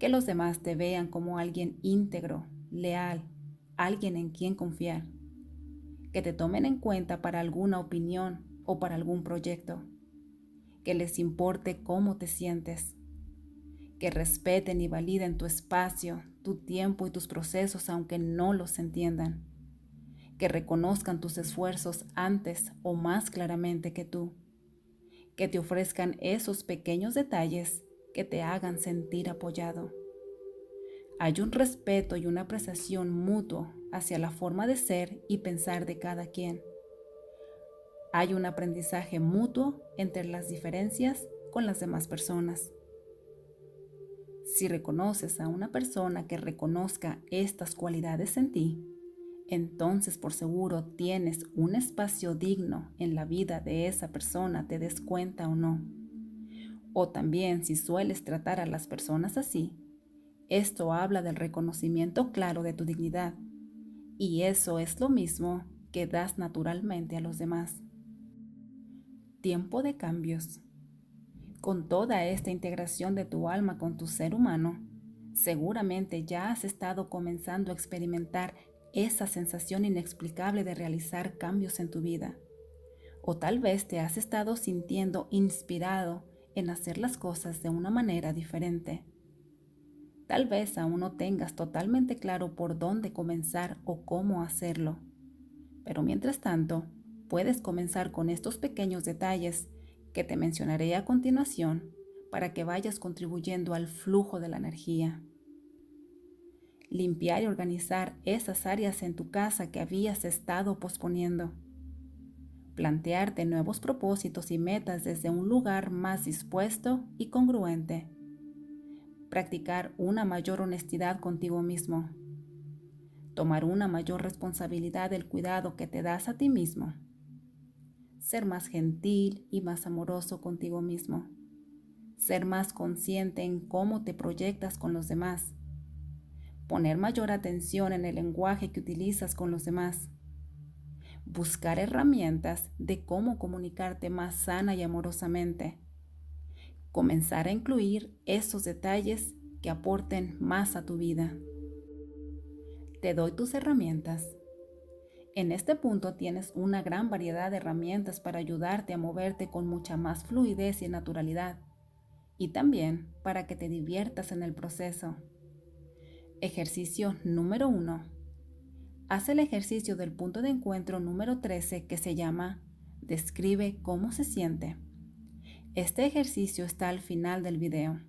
que 0.00 0.08
los 0.08 0.24
demás 0.24 0.60
te 0.60 0.74
vean 0.74 1.08
como 1.08 1.36
alguien 1.36 1.78
íntegro, 1.82 2.46
leal, 2.70 3.22
alguien 3.76 4.16
en 4.16 4.30
quien 4.30 4.54
confiar, 4.54 5.06
que 6.10 6.22
te 6.22 6.32
tomen 6.32 6.64
en 6.64 6.78
cuenta 6.78 7.20
para 7.20 7.38
alguna 7.38 7.78
opinión 7.78 8.46
o 8.64 8.80
para 8.80 8.94
algún 8.94 9.22
proyecto, 9.22 9.84
que 10.84 10.94
les 10.94 11.18
importe 11.18 11.82
cómo 11.82 12.16
te 12.16 12.26
sientes, 12.26 12.96
que 13.98 14.10
respeten 14.10 14.80
y 14.80 14.88
validen 14.88 15.36
tu 15.36 15.44
espacio, 15.44 16.22
tu 16.42 16.56
tiempo 16.56 17.06
y 17.06 17.10
tus 17.10 17.28
procesos 17.28 17.90
aunque 17.90 18.18
no 18.18 18.54
los 18.54 18.78
entiendan, 18.78 19.44
que 20.38 20.48
reconozcan 20.48 21.20
tus 21.20 21.36
esfuerzos 21.36 22.06
antes 22.14 22.72
o 22.82 22.94
más 22.94 23.30
claramente 23.30 23.92
que 23.92 24.06
tú, 24.06 24.32
que 25.36 25.46
te 25.46 25.58
ofrezcan 25.58 26.16
esos 26.20 26.64
pequeños 26.64 27.12
detalles 27.12 27.84
que 28.12 28.24
te 28.24 28.42
hagan 28.42 28.78
sentir 28.78 29.28
apoyado. 29.28 29.92
Hay 31.18 31.40
un 31.40 31.52
respeto 31.52 32.16
y 32.16 32.26
una 32.26 32.42
apreciación 32.42 33.10
mutuo 33.10 33.72
hacia 33.92 34.18
la 34.18 34.30
forma 34.30 34.66
de 34.66 34.76
ser 34.76 35.22
y 35.28 35.38
pensar 35.38 35.84
de 35.84 35.98
cada 35.98 36.26
quien. 36.26 36.62
Hay 38.12 38.34
un 38.34 38.46
aprendizaje 38.46 39.20
mutuo 39.20 39.82
entre 39.96 40.24
las 40.24 40.48
diferencias 40.48 41.28
con 41.52 41.66
las 41.66 41.78
demás 41.78 42.08
personas. 42.08 42.72
Si 44.44 44.66
reconoces 44.66 45.40
a 45.40 45.48
una 45.48 45.70
persona 45.70 46.26
que 46.26 46.36
reconozca 46.36 47.20
estas 47.30 47.74
cualidades 47.74 48.36
en 48.36 48.50
ti, 48.50 48.84
entonces 49.46 50.16
por 50.16 50.32
seguro 50.32 50.84
tienes 50.96 51.44
un 51.54 51.74
espacio 51.74 52.34
digno 52.34 52.92
en 52.98 53.14
la 53.14 53.24
vida 53.24 53.60
de 53.60 53.86
esa 53.86 54.10
persona, 54.10 54.66
te 54.66 54.78
des 54.78 55.00
cuenta 55.00 55.48
o 55.48 55.54
no. 55.54 55.99
O 56.92 57.08
también 57.10 57.64
si 57.64 57.76
sueles 57.76 58.24
tratar 58.24 58.60
a 58.60 58.66
las 58.66 58.86
personas 58.86 59.36
así, 59.36 59.72
esto 60.48 60.92
habla 60.92 61.22
del 61.22 61.36
reconocimiento 61.36 62.32
claro 62.32 62.64
de 62.64 62.72
tu 62.72 62.84
dignidad 62.84 63.34
Y 64.18 64.42
eso 64.42 64.80
es 64.80 64.98
lo 64.98 65.08
mismo 65.08 65.64
que 65.92 66.06
das 66.06 66.38
naturalmente 66.38 67.16
a 67.16 67.20
los 67.20 67.38
demás. 67.38 67.80
Tiempo 69.40 69.82
de 69.82 69.96
cambios. 69.96 70.60
Con 71.60 71.88
toda 71.88 72.24
esta 72.26 72.50
integración 72.50 73.14
de 73.14 73.24
tu 73.24 73.48
alma 73.48 73.78
con 73.78 73.96
tu 73.96 74.06
ser 74.06 74.34
humano, 74.34 74.80
seguramente 75.34 76.24
ya 76.24 76.50
has 76.50 76.64
estado 76.64 77.08
comenzando 77.08 77.70
a 77.70 77.74
experimentar 77.74 78.54
esa 78.92 79.26
sensación 79.26 79.84
inexplicable 79.84 80.64
de 80.64 80.74
realizar 80.74 81.38
cambios 81.38 81.80
en 81.80 81.90
tu 81.90 82.00
vida. 82.00 82.36
O 83.22 83.36
tal 83.36 83.60
vez 83.60 83.86
te 83.86 84.00
has 84.00 84.16
estado 84.16 84.56
sintiendo 84.56 85.28
inspirado 85.30 86.24
en 86.54 86.70
hacer 86.70 86.98
las 86.98 87.16
cosas 87.16 87.62
de 87.62 87.68
una 87.68 87.90
manera 87.90 88.32
diferente. 88.32 89.04
Tal 90.26 90.46
vez 90.46 90.78
aún 90.78 91.00
no 91.00 91.12
tengas 91.12 91.56
totalmente 91.56 92.16
claro 92.16 92.54
por 92.54 92.78
dónde 92.78 93.12
comenzar 93.12 93.78
o 93.84 94.04
cómo 94.04 94.42
hacerlo. 94.42 94.98
Pero 95.84 96.02
mientras 96.02 96.40
tanto, 96.40 96.84
puedes 97.28 97.60
comenzar 97.60 98.12
con 98.12 98.30
estos 98.30 98.56
pequeños 98.56 99.04
detalles 99.04 99.68
que 100.12 100.24
te 100.24 100.36
mencionaré 100.36 100.94
a 100.94 101.04
continuación 101.04 101.90
para 102.30 102.52
que 102.52 102.64
vayas 102.64 102.98
contribuyendo 102.98 103.74
al 103.74 103.88
flujo 103.88 104.40
de 104.40 104.48
la 104.48 104.56
energía. 104.56 105.20
Limpiar 106.88 107.42
y 107.42 107.46
organizar 107.46 108.16
esas 108.24 108.66
áreas 108.66 109.02
en 109.02 109.14
tu 109.14 109.30
casa 109.30 109.70
que 109.70 109.80
habías 109.80 110.24
estado 110.24 110.78
posponiendo. 110.78 111.52
Plantearte 112.74 113.44
nuevos 113.44 113.80
propósitos 113.80 114.50
y 114.50 114.58
metas 114.58 115.04
desde 115.04 115.30
un 115.30 115.48
lugar 115.48 115.90
más 115.90 116.24
dispuesto 116.24 117.04
y 117.18 117.26
congruente. 117.26 118.08
Practicar 119.28 119.92
una 119.98 120.24
mayor 120.24 120.60
honestidad 120.60 121.20
contigo 121.20 121.62
mismo, 121.62 122.10
tomar 123.34 123.64
una 123.64 123.88
mayor 123.88 124.22
responsabilidad 124.22 125.10
del 125.10 125.26
cuidado 125.26 125.76
que 125.76 125.86
te 125.86 126.02
das 126.02 126.28
a 126.28 126.34
ti 126.34 126.48
mismo, 126.48 126.94
ser 128.18 128.44
más 128.44 128.66
gentil 128.66 129.46
y 129.50 129.60
más 129.60 129.86
amoroso 129.86 130.40
contigo 130.40 130.82
mismo, 130.82 131.28
ser 132.16 132.44
más 132.44 132.72
consciente 132.72 133.42
en 133.42 133.60
cómo 133.60 134.04
te 134.04 134.14
proyectas 134.14 134.78
con 134.78 134.92
los 134.92 135.08
demás, 135.08 135.54
poner 136.66 136.98
mayor 136.98 137.30
atención 137.30 137.92
en 137.92 138.04
el 138.04 138.16
lenguaje 138.16 138.70
que 138.72 138.80
utilizas 138.80 139.34
con 139.34 139.50
los 139.50 139.64
demás, 139.64 140.08
buscar 141.32 141.78
herramientas 141.78 142.70
de 142.78 143.04
cómo 143.04 143.38
comunicarte 143.38 144.10
más 144.10 144.34
sana 144.34 144.74
y 144.74 144.82
amorosamente, 144.82 145.78
comenzar 146.90 147.46
a 147.46 147.52
incluir 147.52 148.18
esos 148.26 148.64
detalles 148.64 149.34
que 149.62 149.70
aporten 149.70 150.36
más 150.40 150.74
a 150.74 150.84
tu 150.84 150.96
vida. 150.96 151.36
Te 153.00 153.14
doy 153.14 153.32
tus 153.32 153.54
herramientas. 153.54 154.26
En 155.36 155.52
este 155.52 155.76
punto 155.76 156.14
tienes 156.14 156.50
una 156.56 156.82
gran 156.82 157.10
variedad 157.10 157.50
de 157.50 157.58
herramientas 157.58 158.20
para 158.20 158.40
ayudarte 158.40 158.92
a 158.92 158.98
moverte 158.98 159.48
con 159.48 159.68
mucha 159.68 159.96
más 159.96 160.24
fluidez 160.24 160.82
y 160.82 160.88
naturalidad, 160.88 161.60
y 162.38 162.48
también 162.48 163.14
para 163.22 163.46
que 163.46 163.54
te 163.54 163.68
diviertas 163.68 164.32
en 164.32 164.42
el 164.42 164.54
proceso. 164.54 165.16
Ejercicio 166.40 167.14
número 167.22 167.68
1. 167.68 168.19
Haz 169.10 169.28
el 169.28 169.40
ejercicio 169.40 169.96
del 169.96 170.12
punto 170.12 170.40
de 170.40 170.50
encuentro 170.50 171.00
número 171.00 171.40
13 171.40 171.84
que 171.86 171.96
se 171.96 172.14
llama 172.14 172.62
Describe 173.02 173.76
cómo 173.82 174.12
se 174.12 174.22
siente. 174.22 174.76
Este 175.74 176.06
ejercicio 176.06 176.64
está 176.64 176.88
al 176.88 177.00
final 177.00 177.42
del 177.42 177.58
video. 177.58 178.00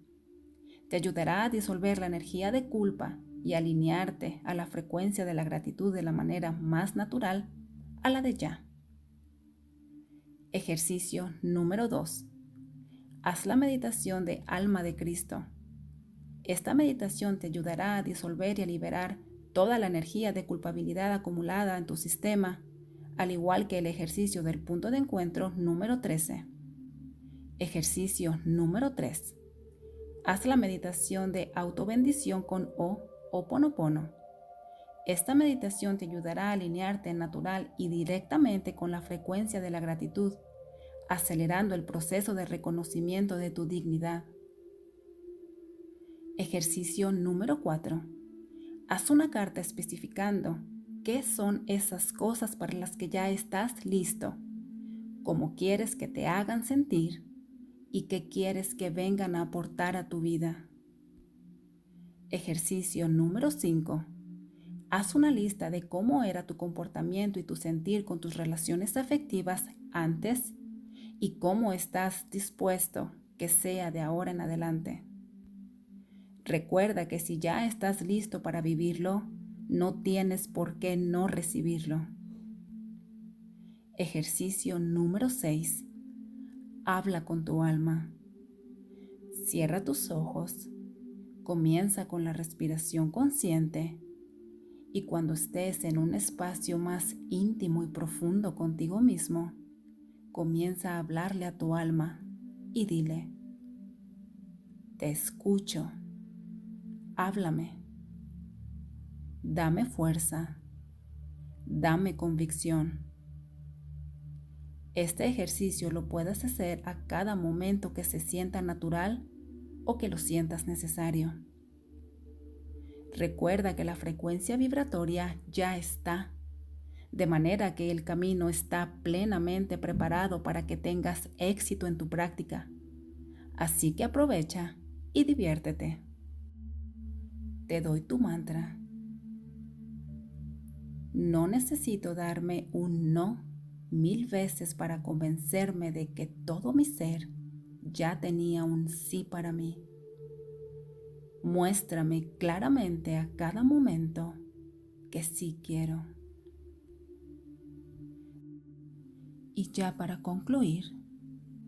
Te 0.91 0.97
ayudará 0.97 1.43
a 1.43 1.49
disolver 1.49 1.97
la 1.97 2.05
energía 2.05 2.51
de 2.51 2.69
culpa 2.69 3.17
y 3.43 3.55
alinearte 3.55 4.41
a 4.45 4.53
la 4.53 4.67
frecuencia 4.67 5.25
de 5.25 5.33
la 5.33 5.43
gratitud 5.43 5.91
de 5.91 6.03
la 6.03 6.11
manera 6.11 6.51
más 6.51 6.95
natural 6.95 7.49
a 8.03 8.11
la 8.11 8.21
de 8.21 8.35
ya. 8.35 8.63
Ejercicio 10.51 11.33
número 11.41 11.87
2. 11.87 12.27
Haz 13.23 13.47
la 13.47 13.55
meditación 13.55 14.23
de 14.23 14.43
alma 14.45 14.83
de 14.83 14.95
Cristo. 14.95 15.47
Esta 16.43 16.75
meditación 16.75 17.39
te 17.39 17.47
ayudará 17.47 17.97
a 17.97 18.03
disolver 18.03 18.59
y 18.59 18.61
a 18.61 18.67
liberar 18.67 19.17
toda 19.53 19.79
la 19.79 19.87
energía 19.87 20.33
de 20.33 20.45
culpabilidad 20.45 21.13
acumulada 21.13 21.77
en 21.77 21.85
tu 21.85 21.97
sistema, 21.97 22.63
al 23.17 23.31
igual 23.31 23.67
que 23.67 23.77
el 23.77 23.87
ejercicio 23.87 24.43
del 24.43 24.59
punto 24.59 24.91
de 24.91 24.97
encuentro 24.97 25.51
número 25.51 26.01
13. 26.01 26.45
Ejercicio 27.59 28.39
número 28.45 28.95
3. 28.95 29.35
Haz 30.23 30.45
la 30.45 30.55
meditación 30.55 31.31
de 31.31 31.51
autobendición 31.55 32.43
con 32.43 32.69
O 32.77 33.03
o 33.31 33.47
Ponopono. 33.47 34.11
Esta 35.05 35.33
meditación 35.35 35.97
te 35.97 36.05
ayudará 36.05 36.49
a 36.49 36.51
alinearte 36.53 37.13
natural 37.13 37.73
y 37.77 37.89
directamente 37.89 38.75
con 38.75 38.91
la 38.91 39.01
frecuencia 39.01 39.59
de 39.59 39.71
la 39.71 39.79
gratitud, 39.79 40.35
acelerando 41.09 41.73
el 41.75 41.83
proceso 41.83 42.33
de 42.33 42.45
reconocimiento 42.45 43.37
de 43.37 43.49
tu 43.49 43.65
dignidad. 43.65 44.25
Ejercicio 46.37 47.11
número 47.11 47.61
4. 47.61 48.10
Haz 48.91 49.09
una 49.09 49.31
carta 49.31 49.61
especificando 49.61 50.59
qué 51.05 51.23
son 51.23 51.63
esas 51.67 52.11
cosas 52.11 52.57
para 52.57 52.77
las 52.77 52.97
que 52.97 53.07
ya 53.07 53.29
estás 53.29 53.85
listo, 53.85 54.35
cómo 55.23 55.55
quieres 55.55 55.95
que 55.95 56.09
te 56.09 56.27
hagan 56.27 56.65
sentir 56.65 57.23
y 57.89 58.07
qué 58.07 58.27
quieres 58.27 58.75
que 58.75 58.89
vengan 58.89 59.37
a 59.37 59.43
aportar 59.43 59.95
a 59.95 60.09
tu 60.09 60.19
vida. 60.19 60.67
Ejercicio 62.31 63.07
número 63.07 63.49
5. 63.49 64.05
Haz 64.89 65.15
una 65.15 65.31
lista 65.31 65.69
de 65.69 65.87
cómo 65.87 66.25
era 66.25 66.45
tu 66.45 66.57
comportamiento 66.57 67.39
y 67.39 67.43
tu 67.43 67.55
sentir 67.55 68.03
con 68.03 68.19
tus 68.19 68.35
relaciones 68.35 68.97
afectivas 68.97 69.67
antes 69.93 70.53
y 71.17 71.39
cómo 71.39 71.71
estás 71.71 72.29
dispuesto 72.29 73.13
que 73.37 73.47
sea 73.47 73.89
de 73.89 74.01
ahora 74.01 74.31
en 74.31 74.41
adelante. 74.41 75.05
Recuerda 76.43 77.07
que 77.07 77.19
si 77.19 77.37
ya 77.37 77.65
estás 77.65 78.01
listo 78.01 78.41
para 78.41 78.61
vivirlo, 78.61 79.29
no 79.69 80.01
tienes 80.01 80.47
por 80.47 80.79
qué 80.79 80.97
no 80.97 81.27
recibirlo. 81.27 82.07
Ejercicio 83.97 84.79
número 84.79 85.29
6 85.29 85.85
habla 86.85 87.25
con 87.25 87.45
tu 87.45 87.61
alma. 87.61 88.11
Cierra 89.45 89.83
tus 89.83 90.09
ojos, 90.09 90.69
comienza 91.43 92.07
con 92.07 92.23
la 92.23 92.33
respiración 92.33 93.11
consciente 93.11 93.99
y 94.93 95.05
cuando 95.05 95.33
estés 95.33 95.83
en 95.83 95.97
un 95.97 96.15
espacio 96.15 96.77
más 96.77 97.15
íntimo 97.29 97.83
y 97.83 97.87
profundo 97.87 98.55
contigo 98.55 98.99
mismo, 98.99 99.53
comienza 100.31 100.95
a 100.95 100.99
hablarle 100.99 101.45
a 101.45 101.57
tu 101.57 101.75
alma 101.75 102.25
y 102.73 102.85
dile, 102.85 103.29
te 104.97 105.09
escucho, 105.09 105.91
háblame, 107.27 107.83
dame 109.43 109.85
fuerza, 109.85 110.61
dame 111.65 112.15
convicción 112.15 113.11
este 114.93 115.25
ejercicio 115.25 115.89
lo 115.89 116.09
puedes 116.09 116.43
hacer 116.43 116.81
a 116.83 117.05
cada 117.07 117.37
momento 117.37 117.93
que 117.93 118.03
se 118.03 118.19
sienta 118.19 118.61
natural 118.61 119.25
o 119.85 119.97
que 119.97 120.09
lo 120.09 120.17
sientas 120.17 120.67
necesario. 120.67 121.33
Recuerda 123.15 123.75
que 123.75 123.85
la 123.85 123.95
frecuencia 123.95 124.57
vibratoria 124.57 125.39
ya 125.49 125.77
está, 125.77 126.33
de 127.13 127.25
manera 127.25 127.73
que 127.73 127.89
el 127.89 128.03
camino 128.03 128.49
está 128.49 128.97
plenamente 129.01 129.77
preparado 129.77 130.43
para 130.43 130.67
que 130.67 130.75
tengas 130.75 131.29
éxito 131.37 131.87
en 131.87 131.97
tu 131.97 132.09
práctica. 132.09 132.69
Así 133.55 133.93
que 133.95 134.03
aprovecha 134.03 134.77
y 135.13 135.23
diviértete. 135.23 136.03
Te 137.71 137.79
doy 137.79 138.01
tu 138.01 138.19
mantra. 138.19 138.77
No 141.13 141.47
necesito 141.47 142.13
darme 142.15 142.67
un 142.73 143.13
no 143.13 143.45
mil 143.89 144.27
veces 144.27 144.75
para 144.75 145.01
convencerme 145.01 145.93
de 145.93 146.11
que 146.13 146.25
todo 146.25 146.73
mi 146.73 146.83
ser 146.83 147.29
ya 147.81 148.19
tenía 148.19 148.65
un 148.65 148.89
sí 148.89 149.23
para 149.23 149.53
mí. 149.53 149.81
Muéstrame 151.45 152.33
claramente 152.39 153.15
a 153.15 153.29
cada 153.37 153.63
momento 153.63 154.33
que 155.09 155.23
sí 155.23 155.57
quiero. 155.63 156.05
Y 159.55 159.71
ya 159.71 159.95
para 159.95 160.21
concluir, 160.21 160.83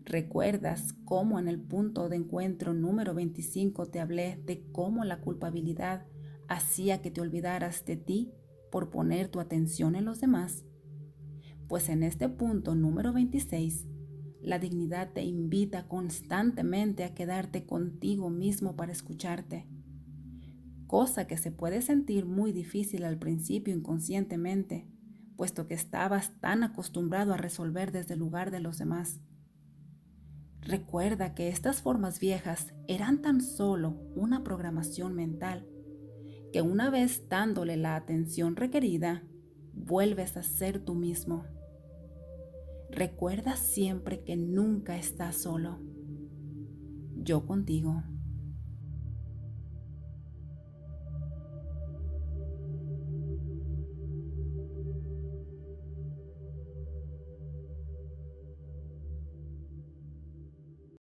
¿recuerdas 0.04 0.94
cómo 1.04 1.38
en 1.38 1.48
el 1.48 1.60
punto 1.60 2.08
de 2.08 2.16
encuentro 2.16 2.74
número 2.74 3.14
25 3.14 3.86
te 3.86 4.00
hablé 4.00 4.40
de 4.44 4.64
cómo 4.72 5.04
la 5.04 5.20
culpabilidad 5.20 6.06
hacía 6.48 7.00
que 7.00 7.10
te 7.10 7.20
olvidaras 7.20 7.84
de 7.84 7.96
ti 7.96 8.32
por 8.70 8.90
poner 8.90 9.28
tu 9.28 9.40
atención 9.40 9.94
en 9.94 10.04
los 10.04 10.20
demás? 10.20 10.64
Pues 11.68 11.88
en 11.88 12.02
este 12.02 12.28
punto 12.28 12.74
número 12.74 13.12
26, 13.12 13.86
la 14.42 14.58
dignidad 14.58 15.12
te 15.12 15.22
invita 15.22 15.88
constantemente 15.88 17.04
a 17.04 17.14
quedarte 17.14 17.64
contigo 17.64 18.28
mismo 18.28 18.76
para 18.76 18.92
escucharte. 18.92 19.66
cosa 20.86 21.26
que 21.26 21.38
se 21.38 21.50
puede 21.50 21.80
sentir 21.82 22.26
muy 22.26 22.52
difícil 22.52 23.04
al 23.04 23.18
principio 23.18 23.74
inconscientemente, 23.74 24.86
puesto 25.34 25.66
que 25.66 25.74
estabas 25.74 26.38
tan 26.40 26.62
acostumbrado 26.62 27.32
a 27.32 27.36
resolver 27.38 27.90
desde 27.90 28.14
el 28.14 28.20
lugar 28.20 28.50
de 28.50 28.60
los 28.60 28.78
demás. 28.78 29.20
Recuerda 30.64 31.34
que 31.34 31.48
estas 31.48 31.82
formas 31.82 32.20
viejas 32.20 32.72
eran 32.88 33.20
tan 33.20 33.42
solo 33.42 33.98
una 34.16 34.42
programación 34.42 35.14
mental, 35.14 35.68
que 36.52 36.62
una 36.62 36.88
vez 36.88 37.28
dándole 37.28 37.76
la 37.76 37.96
atención 37.96 38.56
requerida, 38.56 39.24
vuelves 39.74 40.38
a 40.38 40.42
ser 40.42 40.82
tú 40.82 40.94
mismo. 40.94 41.44
Recuerda 42.90 43.56
siempre 43.56 44.24
que 44.24 44.36
nunca 44.36 44.96
estás 44.96 45.36
solo. 45.36 45.80
Yo 47.16 47.44
contigo. 47.44 48.02